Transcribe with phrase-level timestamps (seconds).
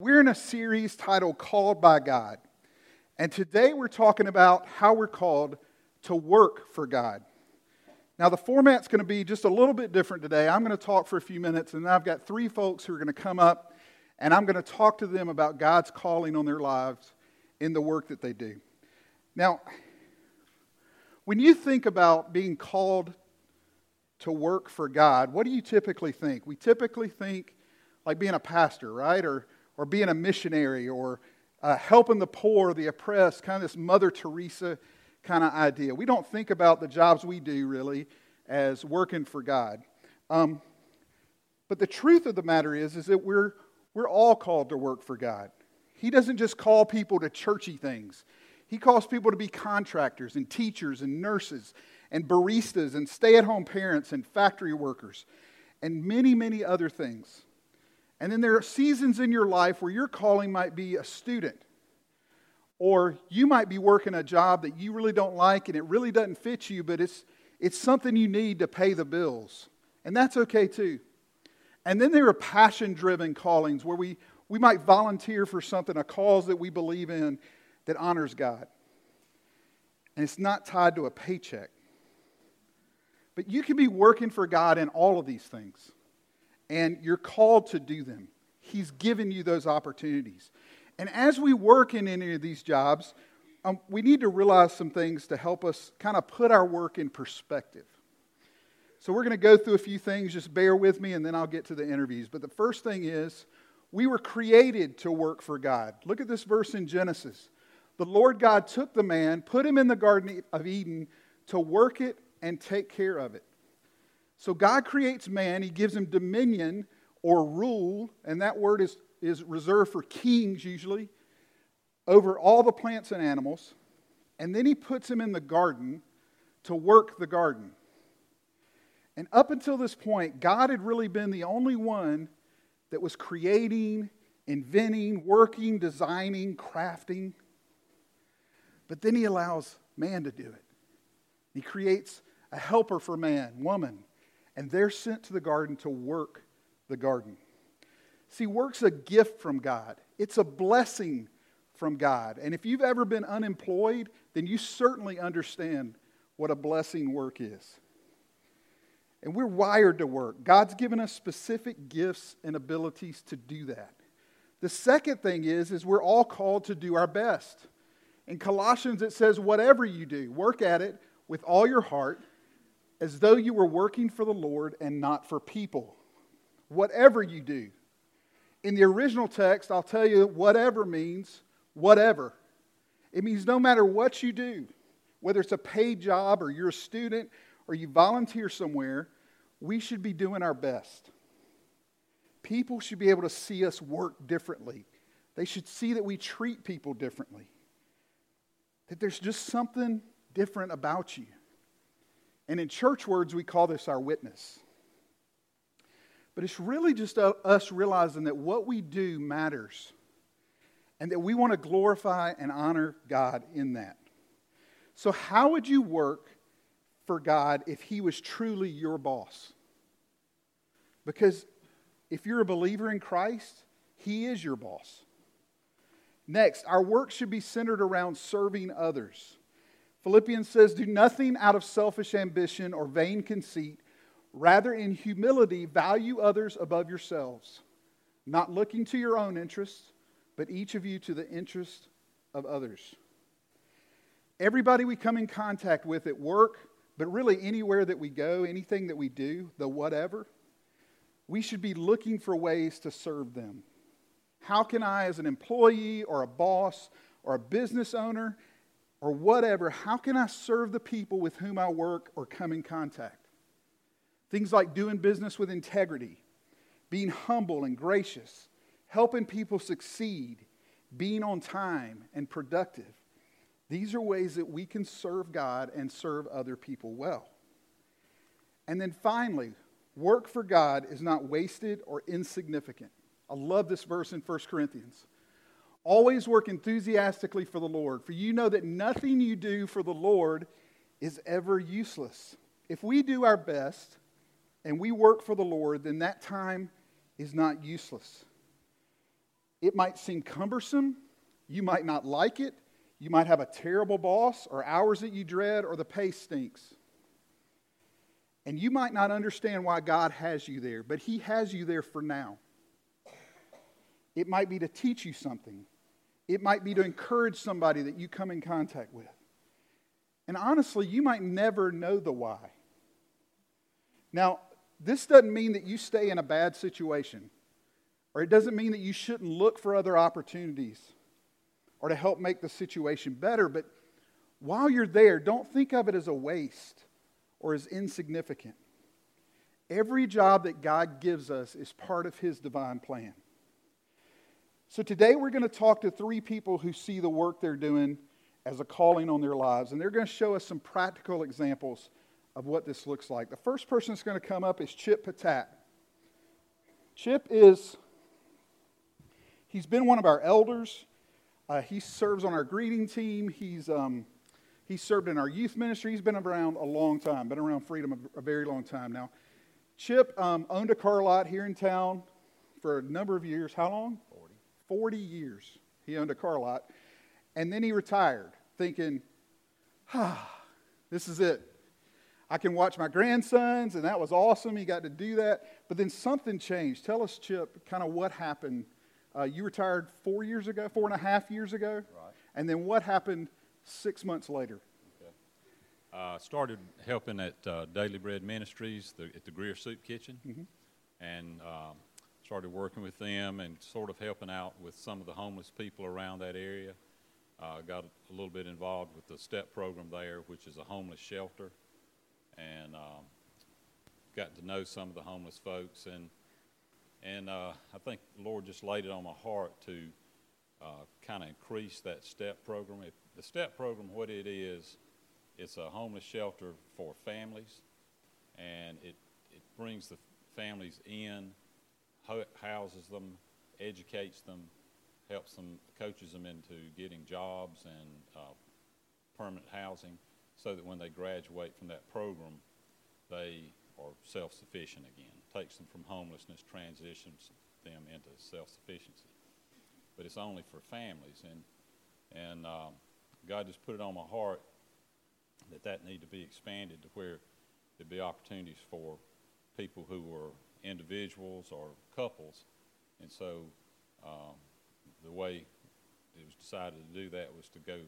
[0.00, 2.38] We're in a series titled Called by God.
[3.18, 5.56] And today we're talking about how we're called
[6.02, 7.24] to work for God.
[8.16, 10.46] Now, the format's going to be just a little bit different today.
[10.46, 12.98] I'm going to talk for a few minutes, and I've got three folks who are
[12.98, 13.74] going to come up,
[14.20, 17.12] and I'm going to talk to them about God's calling on their lives
[17.58, 18.60] in the work that they do.
[19.34, 19.60] Now,
[21.24, 23.12] when you think about being called
[24.20, 26.46] to work for God, what do you typically think?
[26.46, 27.56] We typically think
[28.06, 29.24] like being a pastor, right?
[29.24, 29.48] Or
[29.78, 31.20] or being a missionary or
[31.62, 34.76] uh, helping the poor, the oppressed, kind of this Mother Teresa
[35.22, 35.94] kind of idea.
[35.94, 38.06] We don't think about the jobs we do really
[38.46, 39.80] as working for God.
[40.28, 40.60] Um,
[41.68, 43.52] but the truth of the matter is, is that we're,
[43.94, 45.50] we're all called to work for God.
[45.94, 48.24] He doesn't just call people to churchy things.
[48.66, 51.74] He calls people to be contractors and teachers and nurses
[52.10, 55.26] and baristas and stay at home parents and factory workers
[55.82, 57.42] and many, many other things.
[58.20, 61.60] And then there are seasons in your life where your calling might be a student.
[62.78, 66.12] Or you might be working a job that you really don't like and it really
[66.12, 67.24] doesn't fit you, but it's,
[67.58, 69.68] it's something you need to pay the bills.
[70.04, 71.00] And that's okay too.
[71.84, 74.16] And then there are passion driven callings where we,
[74.48, 77.38] we might volunteer for something, a cause that we believe in
[77.86, 78.66] that honors God.
[80.16, 81.70] And it's not tied to a paycheck.
[83.34, 85.92] But you can be working for God in all of these things
[86.70, 88.28] and you're called to do them.
[88.60, 90.50] He's given you those opportunities.
[90.98, 93.14] And as we work in any of these jobs,
[93.64, 96.98] um, we need to realize some things to help us kind of put our work
[96.98, 97.86] in perspective.
[99.00, 101.34] So we're going to go through a few things, just bear with me, and then
[101.34, 102.28] I'll get to the interviews.
[102.28, 103.46] But the first thing is,
[103.92, 105.94] we were created to work for God.
[106.04, 107.48] Look at this verse in Genesis.
[107.96, 111.06] The Lord God took the man, put him in the Garden of Eden
[111.46, 113.44] to work it and take care of it.
[114.38, 116.86] So God creates man, he gives him dominion
[117.22, 121.08] or rule, and that word is, is reserved for kings usually,
[122.06, 123.74] over all the plants and animals.
[124.38, 126.02] And then he puts him in the garden
[126.64, 127.72] to work the garden.
[129.16, 132.28] And up until this point, God had really been the only one
[132.90, 134.08] that was creating,
[134.46, 137.32] inventing, working, designing, crafting.
[138.86, 140.64] But then he allows man to do it.
[141.52, 142.22] He creates
[142.52, 143.98] a helper for man, woman,
[144.58, 146.42] and they're sent to the garden to work
[146.88, 147.36] the garden.
[148.26, 151.28] See, work's a gift from God, it's a blessing
[151.76, 152.38] from God.
[152.42, 155.94] And if you've ever been unemployed, then you certainly understand
[156.36, 157.78] what a blessing work is.
[159.22, 160.42] And we're wired to work.
[160.42, 163.94] God's given us specific gifts and abilities to do that.
[164.60, 167.68] The second thing is is we're all called to do our best.
[168.26, 172.24] In Colossians it says whatever you do, work at it with all your heart
[173.00, 175.96] as though you were working for the Lord and not for people.
[176.68, 177.70] Whatever you do.
[178.64, 181.42] In the original text, I'll tell you whatever means
[181.74, 182.34] whatever.
[183.12, 184.66] It means no matter what you do,
[185.20, 187.30] whether it's a paid job or you're a student
[187.66, 189.08] or you volunteer somewhere,
[189.60, 191.10] we should be doing our best.
[192.42, 194.86] People should be able to see us work differently.
[195.34, 197.48] They should see that we treat people differently.
[198.88, 200.02] That there's just something
[200.34, 201.26] different about you.
[202.48, 204.58] And in church words, we call this our witness.
[206.34, 209.92] But it's really just us realizing that what we do matters
[211.00, 213.96] and that we want to glorify and honor God in that.
[214.94, 216.30] So, how would you work
[217.06, 219.52] for God if He was truly your boss?
[221.04, 221.46] Because
[222.10, 223.64] if you're a believer in Christ,
[223.96, 225.04] He is your boss.
[226.26, 229.37] Next, our work should be centered around serving others.
[230.08, 233.80] Philippians says, Do nothing out of selfish ambition or vain conceit.
[234.32, 237.60] Rather, in humility, value others above yourselves,
[238.24, 239.92] not looking to your own interests,
[240.34, 241.88] but each of you to the interest
[242.32, 242.94] of others.
[244.40, 246.56] Everybody we come in contact with at work,
[246.96, 250.26] but really anywhere that we go, anything that we do, the whatever,
[251.26, 253.62] we should be looking for ways to serve them.
[254.40, 256.88] How can I, as an employee or a boss
[257.22, 258.38] or a business owner,
[259.00, 262.62] or whatever, how can I serve the people with whom I work or come in
[262.62, 263.26] contact?
[264.30, 266.18] Things like doing business with integrity,
[266.90, 268.48] being humble and gracious,
[268.88, 270.44] helping people succeed,
[270.96, 272.92] being on time and productive.
[273.70, 277.28] These are ways that we can serve God and serve other people well.
[278.66, 279.52] And then finally,
[279.94, 282.90] work for God is not wasted or insignificant.
[283.30, 285.06] I love this verse in 1 Corinthians.
[285.88, 289.94] Always work enthusiastically for the Lord, for you know that nothing you do for the
[289.94, 290.46] Lord
[291.00, 292.36] is ever useless.
[292.68, 293.96] If we do our best
[294.66, 296.68] and we work for the Lord, then that time
[297.16, 298.26] is not useless.
[299.62, 300.98] It might seem cumbersome.
[301.48, 302.52] You might not like it.
[302.98, 306.74] You might have a terrible boss, or hours that you dread, or the pay stinks.
[308.44, 311.80] And you might not understand why God has you there, but He has you there
[311.80, 312.36] for now.
[314.14, 315.64] It might be to teach you something,
[316.28, 319.08] it might be to encourage somebody that you come in contact with.
[320.28, 322.50] And honestly, you might never know the why.
[324.12, 324.40] Now,
[324.78, 327.30] this doesn't mean that you stay in a bad situation,
[328.14, 330.78] or it doesn't mean that you shouldn't look for other opportunities
[331.80, 333.48] or to help make the situation better.
[333.48, 333.64] But
[334.40, 336.84] while you're there, don't think of it as a waste
[337.40, 338.54] or as insignificant.
[339.70, 343.14] Every job that God gives us is part of His divine plan.
[344.70, 347.96] So today we're going to talk to three people who see the work they're doing
[348.44, 351.88] as a calling on their lives, and they're going to show us some practical examples
[352.36, 353.30] of what this looks like.
[353.30, 355.46] The first person that's going to come up is Chip Patat.
[356.94, 357.78] Chip is,
[359.46, 360.84] he's been one of our elders.
[361.48, 363.30] Uh, he serves on our greeting team.
[363.30, 364.04] He's, um,
[364.66, 365.92] he's served in our youth ministry.
[365.92, 369.08] He's been around a long time, been around Freedom a, a very long time now.
[369.78, 372.02] Chip um, owned a car lot here in town
[372.60, 373.54] for a number of years.
[373.54, 373.98] How long?
[374.68, 374.96] 40.
[374.96, 376.64] 40 years he owned a car lot.
[377.34, 379.00] And then he retired, thinking,
[379.94, 380.30] ah,
[380.90, 381.40] this is it.
[382.30, 384.54] I can watch my grandsons, and that was awesome.
[384.56, 385.64] He got to do that.
[385.68, 386.84] But then something changed.
[386.84, 388.66] Tell us, Chip, kind of what happened
[389.18, 391.74] uh, you retired four years ago, four and a half years ago.
[391.74, 392.12] Right.
[392.34, 393.28] And then what happened
[393.64, 394.60] six months later?
[395.00, 395.10] Okay.
[395.92, 400.42] Uh, started helping at uh, Daily Bread Ministries the, at the Greer Soup Kitchen, mm-hmm.
[401.00, 401.76] and um,
[402.28, 405.86] started working with them and sort of helping out with some of the homeless people
[405.86, 406.74] around that area.
[407.42, 411.00] Uh, got a little bit involved with the STEP program there, which is a homeless
[411.00, 411.52] shelter,
[412.36, 413.06] and um,
[414.14, 416.10] got to know some of the homeless folks and
[417.02, 419.84] and uh, I think the Lord just laid it on my heart to
[420.60, 422.80] uh, kind of increase that STEP program.
[422.86, 424.76] If the STEP program, what it is,
[425.38, 427.62] it's a homeless shelter for families,
[428.36, 428.96] and it,
[429.30, 429.96] it brings the
[430.36, 431.30] families in,
[432.40, 433.12] houses them,
[433.60, 434.40] educates them,
[435.10, 438.34] helps them, coaches them into getting jobs and uh,
[439.16, 439.98] permanent housing
[440.36, 442.34] so that when they graduate from that program,
[443.10, 447.30] they are self sufficient again takes them from homelessness, transitions
[447.64, 449.08] them into self-sufficiency.
[449.96, 451.42] But it's only for families, and
[452.12, 452.72] and um,
[453.28, 454.40] God just put it on my heart
[455.50, 457.18] that that need to be expanded to where
[457.76, 458.96] there'd be opportunities for
[459.56, 460.30] people who were
[460.64, 462.44] individuals or couples,
[463.00, 463.44] and so
[464.04, 464.34] um,
[465.04, 465.44] the way
[466.16, 467.78] it was decided to do that was to go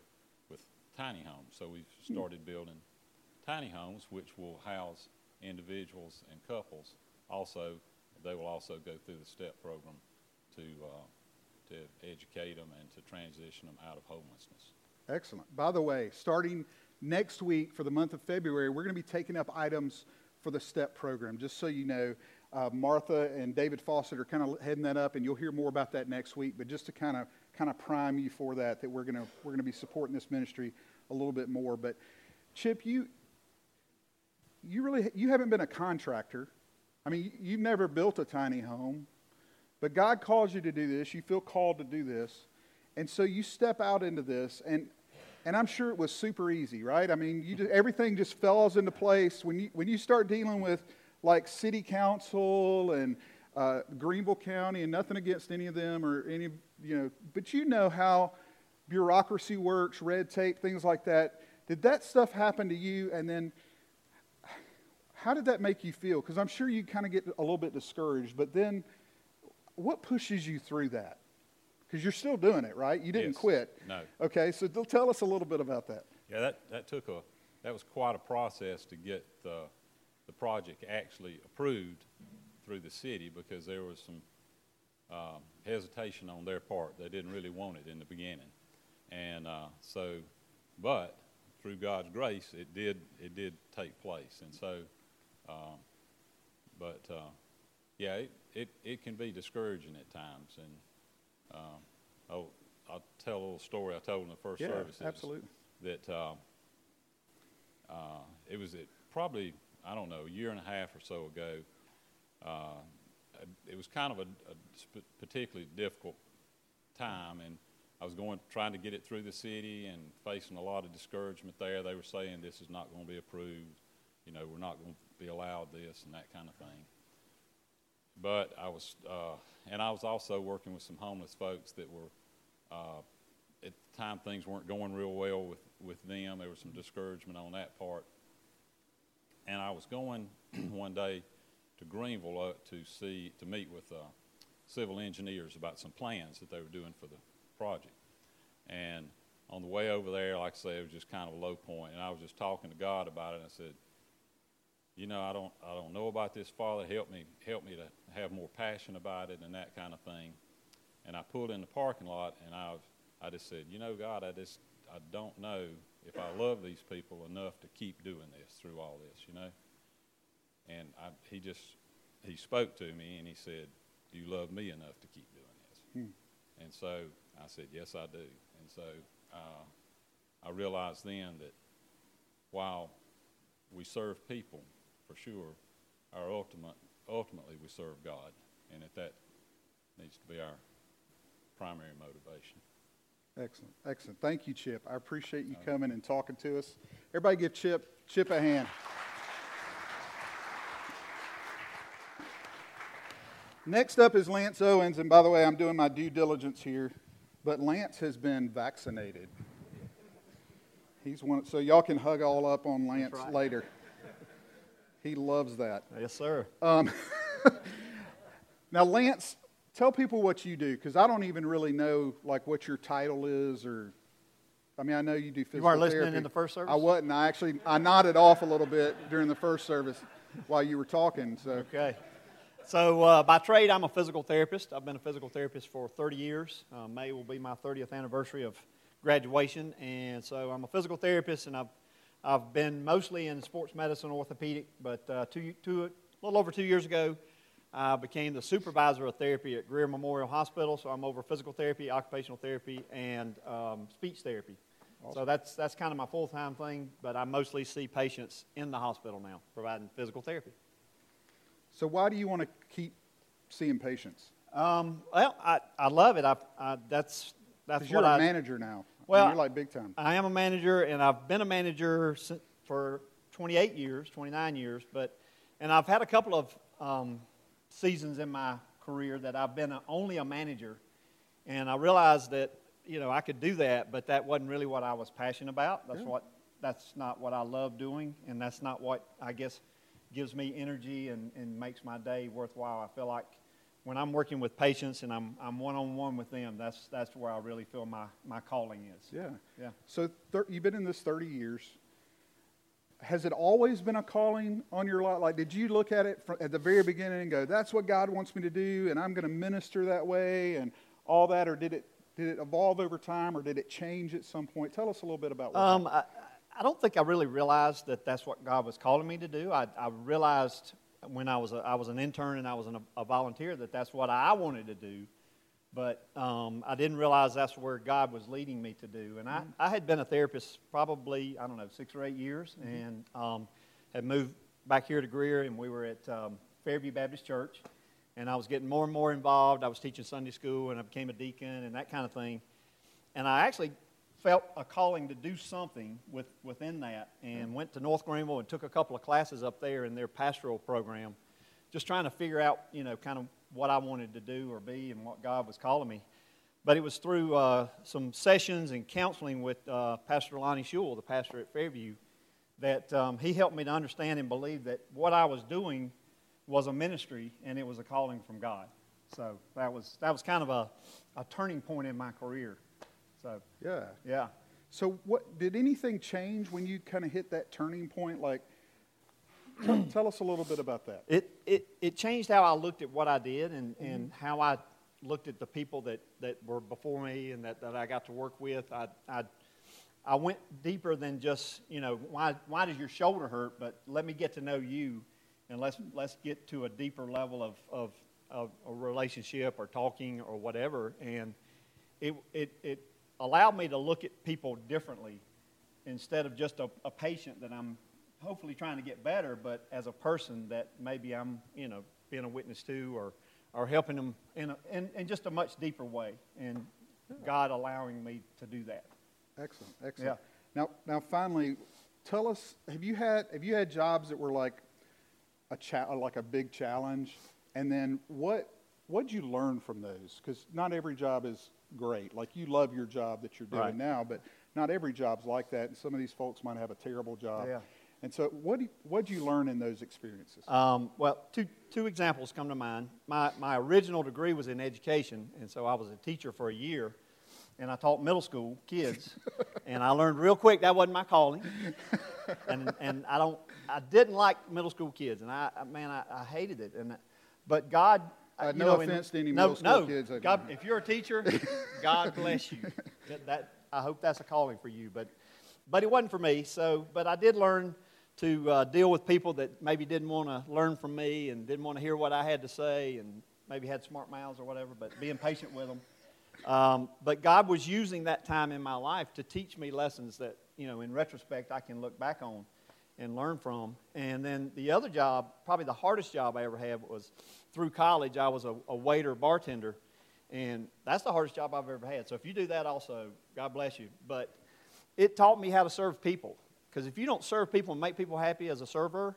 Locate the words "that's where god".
327.35-328.13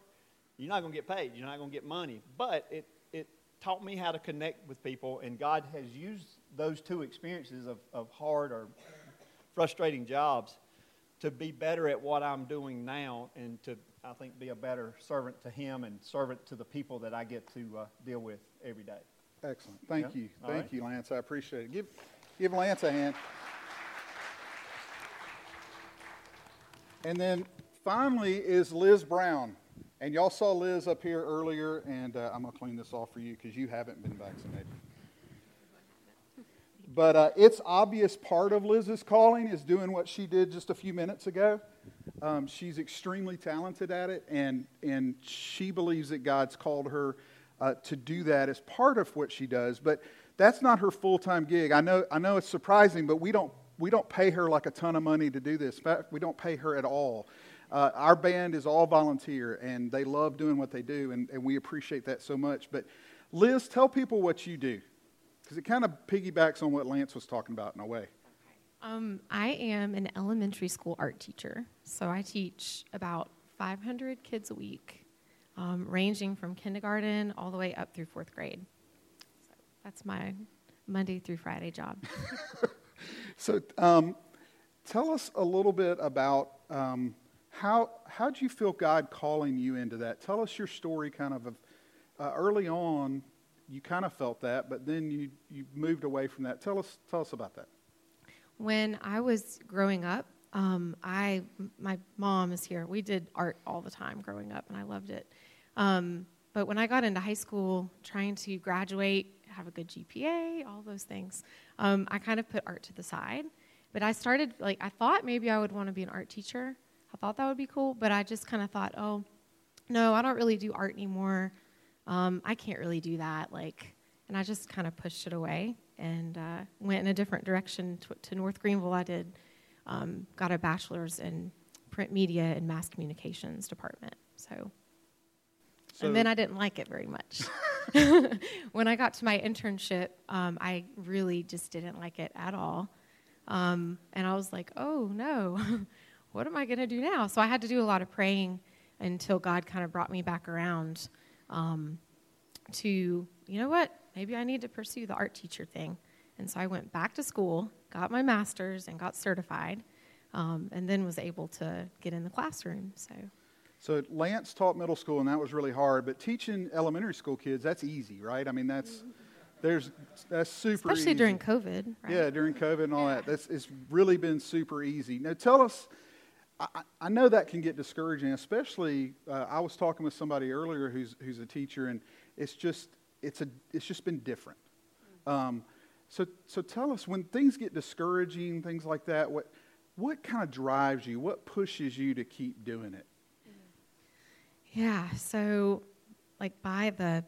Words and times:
you're 0.57 0.69
not 0.69 0.81
going 0.81 0.91
to 0.91 0.97
get 0.97 1.07
paid. 1.07 1.31
You're 1.35 1.45
not 1.45 1.57
going 1.57 1.69
to 1.69 1.73
get 1.73 1.85
money. 1.85 2.21
But 2.37 2.65
it, 2.71 2.87
it 3.11 3.27
taught 3.61 3.83
me 3.83 3.95
how 3.95 4.11
to 4.11 4.19
connect 4.19 4.67
with 4.67 4.83
people, 4.83 5.19
and 5.19 5.37
God 5.37 5.63
has 5.73 5.85
used 5.95 6.27
those 6.55 6.81
two 6.81 7.01
experiences 7.01 7.65
of, 7.65 7.77
of 7.93 8.09
hard 8.11 8.51
or 8.51 8.67
frustrating 9.55 10.05
jobs 10.05 10.57
to 11.19 11.31
be 11.31 11.51
better 11.51 11.87
at 11.87 12.01
what 12.01 12.23
I'm 12.23 12.45
doing 12.45 12.83
now 12.83 13.29
and 13.35 13.61
to, 13.63 13.77
I 14.03 14.13
think, 14.13 14.37
be 14.39 14.49
a 14.49 14.55
better 14.55 14.93
servant 14.99 15.41
to 15.43 15.49
Him 15.49 15.83
and 15.83 15.99
servant 16.01 16.45
to 16.47 16.55
the 16.55 16.65
people 16.65 16.99
that 16.99 17.13
I 17.13 17.23
get 17.23 17.47
to 17.53 17.77
uh, 17.77 17.85
deal 18.05 18.19
with 18.19 18.39
every 18.65 18.83
day. 18.83 18.99
Excellent. 19.43 19.79
Thank 19.87 20.15
Yeah. 20.15 20.21
you. 20.21 20.29
All 20.43 20.49
Thank 20.49 20.63
right. 20.63 20.73
you, 20.73 20.83
Lance. 20.83 21.11
I 21.11 21.17
appreciate 21.17 21.65
it. 21.65 21.71
Give, 21.71 21.85
give 22.39 22.51
Lance 22.53 22.83
a 22.83 22.91
hand. 22.91 23.15
And 27.05 27.17
then 27.17 27.45
finally 27.83 28.37
is 28.37 28.71
Liz 28.71 29.03
Brown. 29.03 29.57
And 29.99 30.13
y'all 30.13 30.29
saw 30.29 30.51
Liz 30.51 30.87
up 30.87 31.03
here 31.03 31.23
earlier, 31.23 31.79
and 31.79 32.15
uh, 32.15 32.31
I'm 32.33 32.41
going 32.41 32.51
to 32.51 32.59
clean 32.59 32.75
this 32.75 32.93
off 32.93 33.11
for 33.13 33.19
you 33.19 33.35
because 33.35 33.55
you 33.55 33.67
haven't 33.67 34.01
been 34.01 34.13
vaccinated. 34.13 34.67
But 36.93 37.15
uh, 37.15 37.29
it's 37.35 37.59
obvious 37.65 38.15
part 38.15 38.53
of 38.53 38.63
Liz's 38.63 39.03
calling 39.03 39.47
is 39.47 39.63
doing 39.63 39.91
what 39.91 40.07
she 40.07 40.27
did 40.27 40.51
just 40.51 40.69
a 40.69 40.73
few 40.73 40.93
minutes 40.93 41.27
ago. 41.27 41.59
Um, 42.21 42.47
she's 42.47 42.79
extremely 42.79 43.35
talented 43.35 43.91
at 43.91 44.09
it, 44.09 44.23
and, 44.29 44.65
and 44.81 45.15
she 45.21 45.71
believes 45.71 46.09
that 46.09 46.19
God's 46.19 46.55
called 46.55 46.89
her 46.89 47.17
uh, 47.59 47.75
to 47.83 47.95
do 47.95 48.23
that 48.23 48.49
as 48.49 48.59
part 48.61 48.97
of 48.97 49.13
what 49.15 49.31
she 49.31 49.47
does. 49.47 49.79
But 49.79 50.01
that's 50.37 50.61
not 50.61 50.79
her 50.79 50.91
full 50.91 51.17
time 51.17 51.45
gig. 51.45 51.71
I 51.71 51.81
know, 51.81 52.05
I 52.11 52.19
know 52.19 52.37
it's 52.37 52.47
surprising, 52.47 53.07
but 53.07 53.17
we 53.17 53.31
don't, 53.31 53.51
we 53.77 53.89
don't 53.89 54.07
pay 54.09 54.29
her 54.29 54.49
like 54.49 54.65
a 54.65 54.71
ton 54.71 54.95
of 54.95 55.03
money 55.03 55.29
to 55.29 55.39
do 55.39 55.57
this. 55.57 55.77
In 55.77 55.83
fact, 55.83 56.11
we 56.11 56.19
don't 56.19 56.37
pay 56.37 56.55
her 56.55 56.75
at 56.75 56.85
all. 56.85 57.27
Uh, 57.71 57.89
our 57.95 58.15
band 58.15 58.53
is 58.53 58.65
all 58.65 58.85
volunteer, 58.85 59.55
and 59.55 59.91
they 59.91 60.03
love 60.03 60.37
doing 60.37 60.57
what 60.57 60.69
they 60.69 60.83
do, 60.83 61.11
and, 61.11 61.29
and 61.31 61.43
we 61.43 61.55
appreciate 61.55 62.05
that 62.05 62.21
so 62.21 62.37
much. 62.37 62.69
But 62.71 62.85
Liz, 63.31 63.67
tell 63.67 63.89
people 63.89 64.21
what 64.21 64.45
you 64.45 64.57
do, 64.57 64.79
because 65.41 65.57
it 65.57 65.63
kind 65.63 65.83
of 65.83 65.91
piggybacks 66.05 66.61
on 66.61 66.71
what 66.71 66.85
Lance 66.85 67.15
was 67.15 67.25
talking 67.25 67.53
about 67.53 67.73
in 67.73 67.81
a 67.81 67.85
way. 67.85 68.07
Um, 68.83 69.21
I 69.31 69.49
am 69.49 69.95
an 69.95 70.09
elementary 70.15 70.67
school 70.67 70.95
art 70.99 71.19
teacher, 71.19 71.65
so 71.83 72.09
I 72.09 72.21
teach 72.21 72.83
about 72.93 73.31
500 73.57 74.23
kids 74.23 74.51
a 74.51 74.55
week, 74.55 75.05
um, 75.57 75.87
ranging 75.89 76.35
from 76.35 76.53
kindergarten 76.53 77.33
all 77.37 77.49
the 77.49 77.57
way 77.57 77.73
up 77.73 77.93
through 77.95 78.05
fourth 78.05 78.35
grade. 78.35 78.65
So 79.47 79.53
that's 79.83 80.05
my 80.05 80.35
Monday 80.85 81.19
through 81.19 81.37
Friday 81.37 81.71
job. 81.71 81.97
So, 83.37 83.61
um, 83.77 84.15
tell 84.85 85.11
us 85.11 85.31
a 85.35 85.43
little 85.43 85.73
bit 85.73 85.97
about 86.01 86.51
um, 86.69 87.15
how 87.49 87.89
how 88.07 88.29
did 88.29 88.41
you 88.41 88.49
feel 88.49 88.71
God 88.71 89.09
calling 89.09 89.57
you 89.57 89.75
into 89.75 89.97
that? 89.97 90.21
Tell 90.21 90.41
us 90.41 90.57
your 90.57 90.67
story, 90.67 91.11
kind 91.11 91.33
of. 91.33 91.47
of 91.47 91.55
uh, 92.19 92.31
early 92.35 92.67
on, 92.67 93.23
you 93.67 93.81
kind 93.81 94.05
of 94.05 94.13
felt 94.13 94.41
that, 94.41 94.69
but 94.69 94.85
then 94.85 95.09
you 95.09 95.29
you 95.49 95.65
moved 95.73 96.03
away 96.03 96.27
from 96.27 96.43
that. 96.43 96.61
Tell 96.61 96.79
us 96.79 96.99
tell 97.09 97.21
us 97.21 97.33
about 97.33 97.55
that. 97.55 97.67
When 98.57 98.99
I 99.01 99.19
was 99.19 99.59
growing 99.67 100.05
up, 100.05 100.27
um, 100.53 100.95
I 101.03 101.43
my 101.79 101.97
mom 102.17 102.51
is 102.51 102.63
here. 102.63 102.85
We 102.85 103.01
did 103.01 103.27
art 103.35 103.57
all 103.65 103.81
the 103.81 103.91
time 103.91 104.21
growing 104.21 104.51
up, 104.51 104.65
and 104.69 104.77
I 104.77 104.83
loved 104.83 105.09
it. 105.09 105.27
Um, 105.75 106.25
but 106.53 106.67
when 106.67 106.77
I 106.77 106.85
got 106.85 107.03
into 107.03 107.19
high 107.19 107.33
school, 107.33 107.91
trying 108.03 108.35
to 108.35 108.57
graduate, 108.57 109.32
have 109.53 109.67
a 109.67 109.71
good 109.71 109.87
GPA, 109.87 110.65
all 110.67 110.81
those 110.81 111.03
things, 111.03 111.43
um, 111.79 112.07
I 112.11 112.17
kind 112.19 112.39
of 112.39 112.49
put 112.49 112.63
art 112.65 112.83
to 112.83 112.93
the 112.93 113.03
side. 113.03 113.45
But 113.93 114.01
I 114.03 114.11
started 114.11 114.55
like 114.59 114.77
I 114.81 114.89
thought 114.89 115.23
maybe 115.23 115.49
I 115.49 115.59
would 115.59 115.71
want 115.71 115.87
to 115.87 115.93
be 115.93 116.03
an 116.03 116.09
art 116.09 116.29
teacher. 116.29 116.75
I 117.13 117.17
thought 117.17 117.37
that 117.37 117.47
would 117.47 117.57
be 117.57 117.67
cool, 117.67 117.93
but 117.93 118.11
I 118.11 118.23
just 118.23 118.47
kind 118.47 118.63
of 118.63 118.71
thought, 118.71 118.95
oh, 118.97 119.23
no, 119.87 120.13
I 120.15 120.21
don't 120.23 120.35
really 120.35 120.57
do 120.57 120.73
art 120.73 120.93
anymore. 120.93 121.53
Um, 122.07 122.41
I 122.43 122.55
can't 122.55 122.79
really 122.79 122.99
do 122.99 123.17
that. 123.17 123.53
Like, 123.53 123.93
and 124.27 124.35
I 124.35 124.41
just 124.43 124.67
kind 124.67 124.87
of 124.87 124.95
pushed 124.95 125.27
it 125.27 125.33
away 125.33 125.75
and 125.99 126.35
uh, 126.37 126.57
went 126.79 127.01
in 127.01 127.07
a 127.07 127.13
different 127.13 127.45
direction 127.45 127.99
to, 127.99 128.15
to 128.29 128.35
North 128.35 128.59
Greenville. 128.59 128.93
I 128.93 129.03
did 129.03 129.37
um, 129.85 130.25
got 130.35 130.51
a 130.51 130.57
bachelor's 130.57 131.19
in 131.19 131.51
print 131.91 132.11
media 132.11 132.41
and 132.43 132.67
mass 132.67 132.89
communications 132.89 133.67
department. 133.67 134.15
So, 134.35 134.71
So- 135.93 136.07
and 136.07 136.15
then 136.15 136.25
I 136.25 136.33
didn't 136.33 136.55
like 136.57 136.79
it 136.79 136.87
very 136.87 137.05
much. 137.05 137.43
when 138.71 138.87
I 138.87 138.95
got 138.95 139.13
to 139.15 139.25
my 139.25 139.39
internship, 139.39 140.09
um, 140.29 140.57
I 140.61 140.85
really 140.95 141.43
just 141.43 141.71
didn't 141.71 141.99
like 141.99 142.19
it 142.19 142.31
at 142.35 142.53
all. 142.53 142.89
Um, 143.47 143.97
and 144.13 144.25
I 144.25 144.35
was 144.35 144.53
like, 144.53 144.71
oh 144.77 145.09
no, 145.13 145.59
what 146.31 146.47
am 146.47 146.55
I 146.55 146.65
going 146.65 146.79
to 146.79 146.87
do 146.87 147.01
now? 147.01 147.27
So 147.27 147.41
I 147.41 147.47
had 147.47 147.61
to 147.61 147.67
do 147.67 147.81
a 147.81 147.83
lot 147.85 148.01
of 148.01 148.09
praying 148.09 148.59
until 148.99 149.39
God 149.39 149.65
kind 149.65 149.83
of 149.83 149.91
brought 149.91 150.09
me 150.09 150.21
back 150.21 150.47
around 150.47 151.09
um, 151.49 151.97
to, 152.71 152.89
you 152.89 153.59
know 153.59 153.69
what, 153.69 153.91
maybe 154.15 154.35
I 154.35 154.43
need 154.43 154.61
to 154.61 154.69
pursue 154.69 155.05
the 155.05 155.13
art 155.13 155.33
teacher 155.33 155.65
thing. 155.65 155.97
And 156.37 156.49
so 156.49 156.59
I 156.59 156.67
went 156.67 156.91
back 156.91 157.13
to 157.15 157.23
school, 157.23 157.69
got 157.91 158.11
my 158.11 158.23
master's, 158.23 158.87
and 158.87 158.97
got 158.97 159.15
certified, 159.15 159.83
um, 160.33 160.69
and 160.71 160.89
then 160.89 161.03
was 161.03 161.19
able 161.19 161.47
to 161.49 161.87
get 162.01 162.13
in 162.13 162.23
the 162.23 162.29
classroom. 162.29 162.93
So. 162.95 163.13
So 163.83 164.01
Lance 164.09 164.53
taught 164.53 164.77
middle 164.77 164.95
school, 164.95 165.19
and 165.19 165.27
that 165.27 165.37
was 165.37 165.53
really 165.53 165.73
hard. 165.73 166.05
But 166.05 166.17
teaching 166.17 166.69
elementary 166.73 167.13
school 167.13 167.35
kids, 167.35 167.61
that's 167.65 167.83
easy, 167.83 168.21
right? 168.21 168.47
I 168.47 168.53
mean, 168.53 168.65
that's 168.65 169.03
there's 169.61 169.91
that's 170.29 170.49
super 170.49 170.93
easy. 170.93 171.01
Especially 171.01 171.01
easy. 171.01 171.13
during 171.15 171.37
COVID, 171.37 171.95
right? 172.01 172.13
Yeah, 172.13 172.29
during 172.29 172.53
COVID 172.53 172.85
and 172.85 172.93
all 172.93 173.07
that. 173.07 173.25
That's 173.25 173.47
it's 173.47 173.67
really 173.89 174.15
been 174.15 174.39
super 174.39 174.83
easy. 174.83 175.19
Now, 175.19 175.33
tell 175.33 175.61
us. 175.61 175.89
I, 176.61 176.67
I- 176.75 176.81
I 177.01 177.09
know 177.09 177.27
that 177.27 177.49
can 177.49 177.59
get 177.59 177.75
discouraging, 177.75 178.31
especially. 178.31 179.15
Uh, 179.29 179.47
I 179.49 179.59
was 179.59 179.75
talking 179.75 180.05
with 180.05 180.13
somebody 180.13 180.53
earlier 180.53 180.89
who's 180.89 181.17
who's 181.19 181.39
a 181.39 181.45
teacher, 181.45 181.89
and 181.89 181.99
it's 182.37 182.53
just 182.53 182.87
it's 183.21 183.41
a 183.41 183.49
it's 183.73 183.85
just 183.85 184.05
been 184.05 184.19
different. 184.19 184.59
Um, 185.27 185.61
so 186.07 186.25
so 186.47 186.61
tell 186.61 186.93
us 186.93 187.05
when 187.05 187.25
things 187.25 187.57
get 187.57 187.73
discouraging, 187.73 188.61
things 188.61 188.85
like 188.85 189.03
that. 189.07 189.29
What 189.29 189.51
what 189.97 190.23
kind 190.23 190.41
of 190.41 190.51
drives 190.51 191.05
you? 191.05 191.19
What 191.19 191.45
pushes 191.45 191.97
you 191.97 192.13
to 192.13 192.23
keep 192.23 192.63
doing 192.63 192.93
it? 192.93 193.05
Yeah, 194.73 195.07
so 195.11 195.83
like 196.39 196.59
by 196.63 196.91
the 196.97 197.23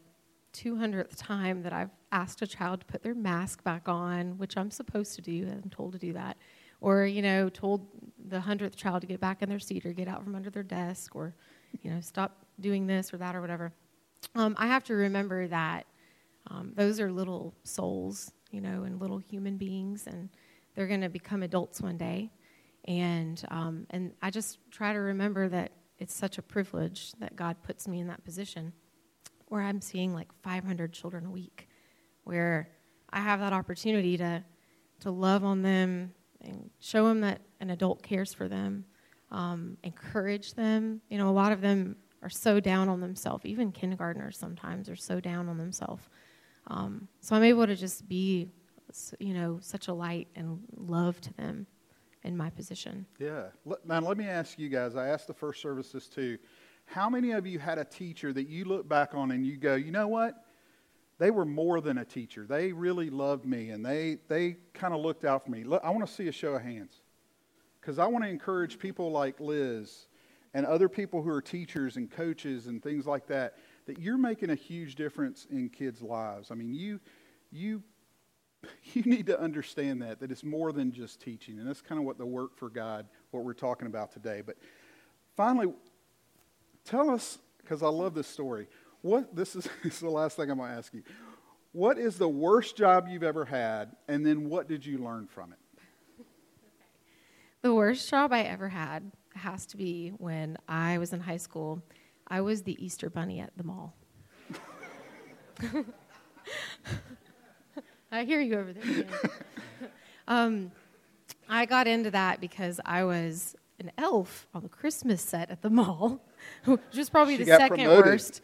200th 0.54 1.16
time 1.16 1.62
that 1.62 1.74
I've 1.74 1.92
asked 2.12 2.42
a 2.42 2.48
child 2.48 2.80
to 2.80 2.86
put 2.88 3.04
their 3.04 3.14
mask 3.14 3.64
back 3.64 3.88
on, 3.88 4.38
which 4.40 4.58
I'm 4.58 4.72
supposed 4.72 5.14
to 5.16 5.22
do, 5.22 5.48
I'm 5.48 5.70
told 5.70 5.94
to 5.94 6.00
do 6.00 6.14
that, 6.14 6.38
or, 6.82 7.06
you 7.06 7.22
know, 7.22 7.48
told 7.50 7.88
the 8.30 8.40
100th 8.40 8.76
child 8.76 9.02
to 9.02 9.08
get 9.08 9.20
back 9.20 9.44
in 9.44 9.50
their 9.50 9.60
seat 9.60 9.86
or 9.86 9.94
get 9.94 10.08
out 10.08 10.24
from 10.24 10.34
under 10.34 10.50
their 10.50 10.64
desk 10.64 11.16
or, 11.16 11.36
you 11.84 11.92
know, 11.92 12.02
stop 12.02 12.46
doing 12.60 12.88
this 12.88 13.14
or 13.14 13.18
that 13.18 13.36
or 13.36 13.42
whatever, 13.42 13.72
um, 14.34 14.56
I 14.58 14.66
have 14.66 14.84
to 14.86 14.96
remember 14.96 15.48
that 15.48 15.86
um, 16.50 16.74
those 16.76 17.00
are 17.00 17.12
little 17.12 17.54
souls, 17.64 18.32
you 18.50 18.60
know, 18.60 18.84
and 18.84 19.00
little 19.00 19.20
human 19.20 19.58
beings, 19.58 20.08
and 20.08 20.30
they're 20.74 20.88
going 20.88 21.02
to 21.02 21.10
become 21.10 21.44
adults 21.44 21.80
one 21.80 21.98
day. 21.98 22.32
And, 22.86 23.44
um, 23.50 23.86
and 23.92 24.14
I 24.24 24.32
just 24.32 24.58
try 24.72 24.94
to 24.94 25.00
remember 25.00 25.48
that 25.50 25.72
it's 26.00 26.14
such 26.14 26.38
a 26.38 26.42
privilege 26.42 27.14
that 27.20 27.36
God 27.36 27.58
puts 27.64 27.88
me 27.88 28.00
in 28.00 28.08
that 28.08 28.24
position 28.24 28.74
where 29.48 29.62
I'm 29.62 29.82
seeing 29.82 30.14
like 30.14 30.30
500 30.44 30.92
children 30.92 31.26
a 31.26 31.30
week, 31.30 31.70
where 32.24 32.70
I 33.12 33.20
have 33.20 33.40
that 33.40 33.54
opportunity 33.54 34.18
to, 34.18 34.44
to 35.02 35.12
love 35.12 35.44
on 35.44 35.62
them 35.62 36.14
and 36.42 36.70
show 36.80 37.08
them 37.08 37.22
that 37.22 37.42
an 37.60 37.70
adult 37.70 38.04
cares 38.04 38.34
for 38.34 38.48
them, 38.48 38.86
um, 39.32 39.78
encourage 39.84 40.54
them. 40.54 41.02
You 41.10 41.18
know, 41.18 41.30
a 41.30 41.32
lot 41.32 41.52
of 41.52 41.62
them 41.62 41.96
are 42.22 42.30
so 42.30 42.60
down 42.60 42.90
on 42.90 43.00
themselves. 43.00 43.46
Even 43.46 43.72
kindergartners 43.72 44.38
sometimes 44.38 44.90
are 44.90 44.96
so 44.96 45.20
down 45.20 45.48
on 45.48 45.58
themselves. 45.58 46.04
Um, 46.68 47.08
so 47.22 47.36
I'm 47.36 47.44
able 47.44 47.68
to 47.68 47.76
just 47.76 48.08
be, 48.10 48.50
you 49.20 49.34
know, 49.34 49.60
such 49.62 49.88
a 49.88 49.94
light 49.94 50.28
and 50.36 50.60
love 50.76 51.22
to 51.22 51.34
them 51.36 51.68
in 52.26 52.36
my 52.36 52.50
position. 52.50 53.06
Yeah. 53.20 53.46
Now, 53.86 54.00
let 54.02 54.18
me 54.18 54.28
ask 54.28 54.58
you 54.60 54.68
guys. 54.68 54.96
I 54.96 55.08
asked 55.08 55.28
the 55.28 55.34
first 55.34 55.62
services 55.62 56.08
too. 56.08 56.38
How 56.86 57.10
many 57.10 57.32
of 57.32 57.48
you 57.48 57.60
had 57.60 57.78
a 57.78 57.86
teacher 57.86 58.34
that 58.34 58.48
you 58.48 58.66
look 58.66 58.88
back 58.88 59.14
on 59.14 59.32
and 59.32 59.46
you 59.46 59.58
go, 59.58 59.76
you 59.76 59.92
know 59.92 60.08
what? 60.08 60.44
They 61.18 61.32
were 61.32 61.46
more 61.46 61.82
than 61.82 62.00
a 62.00 62.06
teacher. 62.06 62.46
They 62.46 62.74
really 62.74 63.10
loved 63.10 63.46
me 63.46 63.70
and 63.70 63.86
they, 63.86 64.18
they 64.28 64.58
kind 64.74 64.94
of 64.94 65.02
looked 65.02 65.24
out 65.24 65.46
for 65.46 65.52
me. 65.52 65.64
Look, 65.64 65.82
I 65.84 65.90
want 65.92 66.06
to 66.06 66.12
see 66.12 66.28
a 66.28 66.32
show 66.32 66.54
of 66.56 66.62
hands 66.62 67.02
because 67.80 68.00
I 68.00 68.08
want 68.08 68.26
to 68.26 68.30
encourage 68.30 68.78
people 68.80 69.12
like 69.12 69.40
Liz 69.40 70.08
and 70.54 70.66
other 70.66 70.90
people 70.90 71.22
who 71.22 71.30
are 71.30 71.42
teachers 71.42 71.96
and 71.98 72.10
coaches 72.12 72.68
and 72.68 72.84
things 72.84 73.06
like 73.06 73.28
that 73.28 73.56
that 73.86 74.00
you're 74.00 74.18
making 74.18 74.50
a 74.50 74.56
huge 74.56 74.96
difference 74.96 75.48
in 75.50 75.70
kids' 75.70 76.02
lives. 76.02 76.52
I 76.52 76.56
mean, 76.56 76.74
you, 76.74 77.00
you 77.52 77.84
you 78.94 79.04
need 79.04 79.28
to 79.28 79.40
understand 79.40 80.02
that 80.02 80.20
that 80.20 80.32
it's 80.32 80.44
more 80.44 80.72
than 80.72 80.92
just 80.92 81.22
teaching 81.22 81.60
and 81.60 81.68
that's 81.68 81.82
kind 81.82 82.00
of 82.00 82.06
what 82.06 82.18
the 82.18 82.26
work 82.26 82.58
for 82.58 82.70
god 82.70 83.08
what 83.32 83.44
we're 83.44 83.54
talking 83.54 83.88
about 83.88 84.12
today. 84.12 84.42
But 84.46 84.58
finally 85.36 85.74
tell 86.86 87.10
us 87.10 87.40
because 87.58 87.82
i 87.82 87.88
love 87.88 88.14
this 88.14 88.28
story 88.28 88.68
what 89.02 89.36
this 89.36 89.56
is, 89.56 89.68
this 89.84 89.96
is 89.96 90.00
the 90.00 90.10
last 90.10 90.38
thing 90.38 90.50
i'm 90.50 90.58
going 90.58 90.72
to 90.72 90.78
ask 90.78 90.94
you. 90.94 91.04
What 91.72 91.98
is 91.98 92.18
the 92.18 92.30
worst 92.30 92.78
job 92.78 93.08
you've 93.10 93.24
ever 93.24 93.44
had 93.44 93.96
and 94.08 94.26
then 94.26 94.50
what 94.50 94.70
did 94.70 94.86
you 94.86 94.98
learn 94.98 95.28
from 95.28 95.54
it? 95.54 95.60
The 97.62 97.74
worst 97.74 98.08
job 98.10 98.32
i 98.32 98.42
ever 98.42 98.70
had 98.70 99.12
has 99.34 99.66
to 99.68 99.78
be 99.78 100.10
when 100.10 100.58
i 100.68 100.98
was 100.98 101.14
in 101.14 101.20
high 101.20 101.38
school 101.38 101.82
i 102.28 102.40
was 102.40 102.64
the 102.64 102.84
easter 102.84 103.10
bunny 103.10 103.40
at 103.40 103.52
the 103.58 103.64
mall 103.64 103.96
I 108.16 108.24
hear 108.24 108.40
you 108.40 108.58
over 108.58 108.72
there. 108.72 109.06
um, 110.30 110.72
I 111.50 111.66
got 111.66 111.86
into 111.86 112.12
that 112.12 112.40
because 112.40 112.80
I 112.86 113.04
was 113.04 113.58
an 113.78 113.92
elf 113.98 114.48
on 114.54 114.64
the 114.64 114.70
Christmas 114.70 115.22
set 115.22 115.52
at 115.52 115.62
the 115.62 115.70
mall, 115.70 116.22
which 116.66 116.80
was 116.96 117.10
probably 117.10 117.36
she 117.36 117.44
the 117.44 117.58
second 117.58 117.84
promoted. 117.84 118.06
worst. 118.06 118.42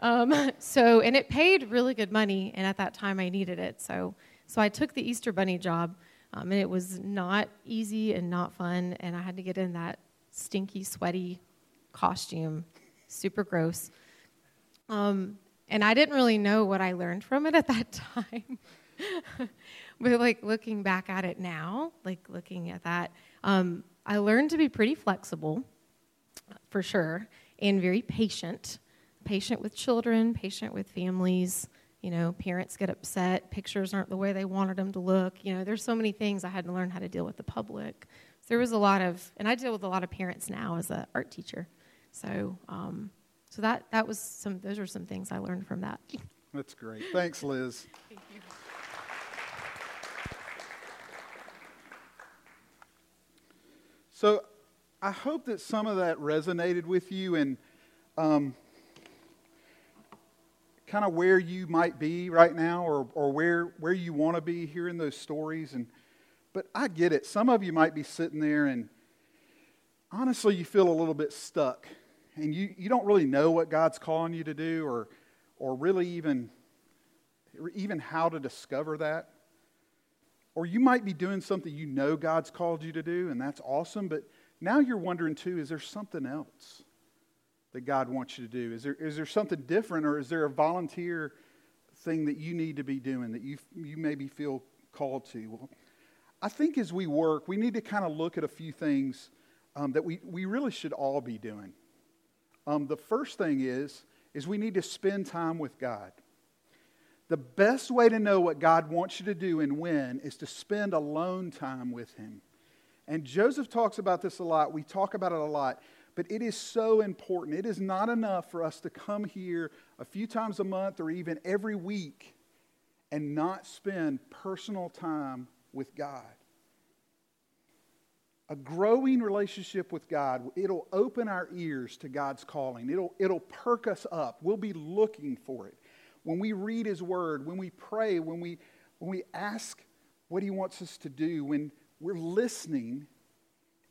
Um, 0.00 0.50
so, 0.58 1.00
and 1.00 1.14
it 1.16 1.28
paid 1.28 1.70
really 1.70 1.94
good 1.94 2.10
money, 2.10 2.50
and 2.56 2.66
at 2.66 2.76
that 2.78 2.94
time 2.94 3.20
I 3.20 3.28
needed 3.28 3.60
it. 3.60 3.80
So, 3.80 4.16
so 4.48 4.60
I 4.60 4.68
took 4.68 4.92
the 4.92 5.08
Easter 5.08 5.32
Bunny 5.32 5.56
job, 5.56 5.94
um, 6.34 6.50
and 6.50 6.60
it 6.60 6.68
was 6.68 6.98
not 6.98 7.48
easy 7.64 8.14
and 8.14 8.28
not 8.28 8.52
fun, 8.52 8.96
and 8.98 9.14
I 9.14 9.22
had 9.22 9.36
to 9.36 9.42
get 9.44 9.56
in 9.56 9.72
that 9.74 10.00
stinky, 10.32 10.82
sweaty 10.82 11.40
costume, 11.92 12.64
super 13.06 13.44
gross. 13.44 13.92
Um, 14.88 15.38
and 15.68 15.84
I 15.84 15.94
didn't 15.94 16.16
really 16.16 16.38
know 16.38 16.64
what 16.64 16.80
I 16.80 16.92
learned 16.92 17.22
from 17.22 17.46
it 17.46 17.54
at 17.54 17.68
that 17.68 17.92
time. 17.92 18.58
but 20.00 20.20
like 20.20 20.42
looking 20.42 20.82
back 20.82 21.08
at 21.08 21.24
it 21.24 21.38
now, 21.38 21.92
like 22.04 22.20
looking 22.28 22.70
at 22.70 22.84
that, 22.84 23.12
um, 23.44 23.84
I 24.04 24.18
learned 24.18 24.50
to 24.50 24.58
be 24.58 24.68
pretty 24.68 24.94
flexible, 24.94 25.62
for 26.70 26.82
sure, 26.82 27.28
and 27.58 27.80
very 27.80 28.02
patient. 28.02 28.78
Patient 29.24 29.60
with 29.60 29.74
children, 29.74 30.34
patient 30.34 30.74
with 30.74 30.88
families. 30.88 31.68
You 32.00 32.10
know, 32.10 32.32
parents 32.32 32.76
get 32.76 32.90
upset, 32.90 33.52
pictures 33.52 33.94
aren't 33.94 34.10
the 34.10 34.16
way 34.16 34.32
they 34.32 34.44
wanted 34.44 34.76
them 34.76 34.90
to 34.92 34.98
look. 34.98 35.44
You 35.44 35.54
know, 35.54 35.62
there's 35.64 35.84
so 35.84 35.94
many 35.94 36.10
things 36.10 36.42
I 36.42 36.48
had 36.48 36.64
to 36.64 36.72
learn 36.72 36.90
how 36.90 36.98
to 36.98 37.08
deal 37.08 37.24
with 37.24 37.36
the 37.36 37.44
public. 37.44 38.06
So 38.40 38.46
there 38.48 38.58
was 38.58 38.72
a 38.72 38.78
lot 38.78 39.00
of, 39.00 39.30
and 39.36 39.46
I 39.46 39.54
deal 39.54 39.70
with 39.70 39.84
a 39.84 39.88
lot 39.88 40.02
of 40.02 40.10
parents 40.10 40.50
now 40.50 40.76
as 40.76 40.90
an 40.90 41.06
art 41.14 41.30
teacher. 41.30 41.68
So, 42.10 42.58
um, 42.68 43.10
so 43.50 43.62
that 43.62 43.84
that 43.92 44.08
was 44.08 44.18
some. 44.18 44.60
Those 44.60 44.78
are 44.78 44.86
some 44.86 45.04
things 45.04 45.30
I 45.30 45.38
learned 45.38 45.66
from 45.66 45.82
that. 45.82 46.00
That's 46.54 46.74
great. 46.74 47.02
Thanks, 47.12 47.42
Liz. 47.42 47.86
Thank 48.08 48.20
So 54.22 54.44
I 55.02 55.10
hope 55.10 55.46
that 55.46 55.60
some 55.60 55.88
of 55.88 55.96
that 55.96 56.16
resonated 56.16 56.86
with 56.86 57.10
you 57.10 57.34
and 57.34 57.56
um, 58.16 58.54
kind 60.86 61.04
of 61.04 61.12
where 61.12 61.40
you 61.40 61.66
might 61.66 61.98
be 61.98 62.30
right 62.30 62.54
now 62.54 62.84
or, 62.84 63.08
or 63.14 63.32
where, 63.32 63.74
where 63.80 63.92
you 63.92 64.12
want 64.12 64.36
to 64.36 64.40
be 64.40 64.64
hearing 64.64 64.96
those 64.96 65.16
stories. 65.16 65.72
And, 65.72 65.88
but 66.52 66.66
I 66.72 66.86
get 66.86 67.12
it. 67.12 67.26
Some 67.26 67.48
of 67.48 67.64
you 67.64 67.72
might 67.72 67.96
be 67.96 68.04
sitting 68.04 68.38
there 68.38 68.66
and 68.66 68.88
honestly, 70.12 70.54
you 70.54 70.64
feel 70.64 70.88
a 70.88 70.94
little 70.94 71.14
bit 71.14 71.32
stuck 71.32 71.88
and 72.36 72.54
you, 72.54 72.76
you 72.78 72.88
don't 72.88 73.04
really 73.04 73.26
know 73.26 73.50
what 73.50 73.70
God's 73.70 73.98
calling 73.98 74.34
you 74.34 74.44
to 74.44 74.54
do 74.54 74.86
or, 74.86 75.08
or 75.56 75.74
really 75.74 76.06
even, 76.06 76.48
even 77.74 77.98
how 77.98 78.28
to 78.28 78.38
discover 78.38 78.98
that. 78.98 79.30
Or 80.54 80.66
you 80.66 80.80
might 80.80 81.04
be 81.04 81.12
doing 81.12 81.40
something 81.40 81.72
you 81.72 81.86
know 81.86 82.16
God's 82.16 82.50
called 82.50 82.82
you 82.82 82.92
to 82.92 83.02
do, 83.02 83.30
and 83.30 83.40
that's 83.40 83.60
awesome, 83.64 84.08
but 84.08 84.24
now 84.60 84.80
you're 84.80 84.98
wondering 84.98 85.34
too 85.34 85.58
is 85.58 85.68
there 85.68 85.78
something 85.78 86.26
else 86.26 86.82
that 87.72 87.82
God 87.82 88.08
wants 88.08 88.38
you 88.38 88.46
to 88.46 88.50
do? 88.50 88.72
Is 88.72 88.82
there, 88.82 88.94
is 88.94 89.16
there 89.16 89.26
something 89.26 89.62
different, 89.62 90.04
or 90.04 90.18
is 90.18 90.28
there 90.28 90.44
a 90.44 90.50
volunteer 90.50 91.32
thing 91.96 92.26
that 92.26 92.36
you 92.36 92.54
need 92.54 92.76
to 92.76 92.84
be 92.84 93.00
doing 93.00 93.32
that 93.32 93.42
you, 93.42 93.56
you 93.74 93.96
maybe 93.96 94.26
feel 94.28 94.62
called 94.92 95.24
to? 95.30 95.46
Well, 95.48 95.70
I 96.42 96.48
think 96.48 96.76
as 96.76 96.92
we 96.92 97.06
work, 97.06 97.48
we 97.48 97.56
need 97.56 97.74
to 97.74 97.80
kind 97.80 98.04
of 98.04 98.12
look 98.12 98.36
at 98.36 98.44
a 98.44 98.48
few 98.48 98.72
things 98.72 99.30
um, 99.74 99.92
that 99.92 100.04
we, 100.04 100.20
we 100.24 100.44
really 100.44 100.70
should 100.70 100.92
all 100.92 101.20
be 101.20 101.38
doing. 101.38 101.72
Um, 102.66 102.86
the 102.86 102.96
first 102.96 103.38
thing 103.38 103.60
is, 103.60 104.04
is 104.34 104.46
we 104.46 104.58
need 104.58 104.74
to 104.74 104.82
spend 104.82 105.26
time 105.26 105.58
with 105.58 105.78
God. 105.78 106.12
The 107.32 107.38
best 107.38 107.90
way 107.90 108.10
to 108.10 108.18
know 108.18 108.40
what 108.40 108.58
God 108.58 108.90
wants 108.90 109.18
you 109.18 109.24
to 109.24 109.34
do 109.34 109.60
and 109.60 109.78
when 109.78 110.20
is 110.20 110.36
to 110.36 110.46
spend 110.46 110.92
alone 110.92 111.50
time 111.50 111.90
with 111.90 112.12
Him. 112.12 112.42
And 113.08 113.24
Joseph 113.24 113.70
talks 113.70 113.98
about 113.98 114.20
this 114.20 114.38
a 114.38 114.44
lot. 114.44 114.74
We 114.74 114.82
talk 114.82 115.14
about 115.14 115.32
it 115.32 115.38
a 115.38 115.44
lot. 115.44 115.80
But 116.14 116.30
it 116.30 116.42
is 116.42 116.54
so 116.54 117.00
important. 117.00 117.56
It 117.56 117.64
is 117.64 117.80
not 117.80 118.10
enough 118.10 118.50
for 118.50 118.62
us 118.62 118.80
to 118.80 118.90
come 118.90 119.24
here 119.24 119.70
a 119.98 120.04
few 120.04 120.26
times 120.26 120.60
a 120.60 120.64
month 120.64 121.00
or 121.00 121.10
even 121.10 121.40
every 121.42 121.74
week 121.74 122.34
and 123.10 123.34
not 123.34 123.66
spend 123.66 124.18
personal 124.28 124.90
time 124.90 125.48
with 125.72 125.94
God. 125.94 126.34
A 128.50 128.56
growing 128.56 129.22
relationship 129.22 129.90
with 129.90 130.06
God, 130.06 130.50
it'll 130.54 130.86
open 130.92 131.28
our 131.28 131.48
ears 131.50 131.96
to 131.96 132.10
God's 132.10 132.44
calling. 132.44 132.90
It'll, 132.90 133.14
it'll 133.18 133.40
perk 133.40 133.86
us 133.86 134.06
up. 134.12 134.40
We'll 134.42 134.58
be 134.58 134.74
looking 134.74 135.38
for 135.46 135.66
it 135.66 135.78
when 136.24 136.38
we 136.38 136.52
read 136.52 136.86
His 136.86 137.02
Word, 137.02 137.46
when 137.46 137.56
we 137.56 137.70
pray, 137.70 138.18
when 138.20 138.40
we, 138.40 138.58
when 138.98 139.10
we 139.10 139.22
ask 139.34 139.82
what 140.28 140.42
He 140.42 140.50
wants 140.50 140.80
us 140.82 140.96
to 140.98 141.08
do, 141.08 141.44
when 141.44 141.72
we're 142.00 142.18
listening, 142.18 143.06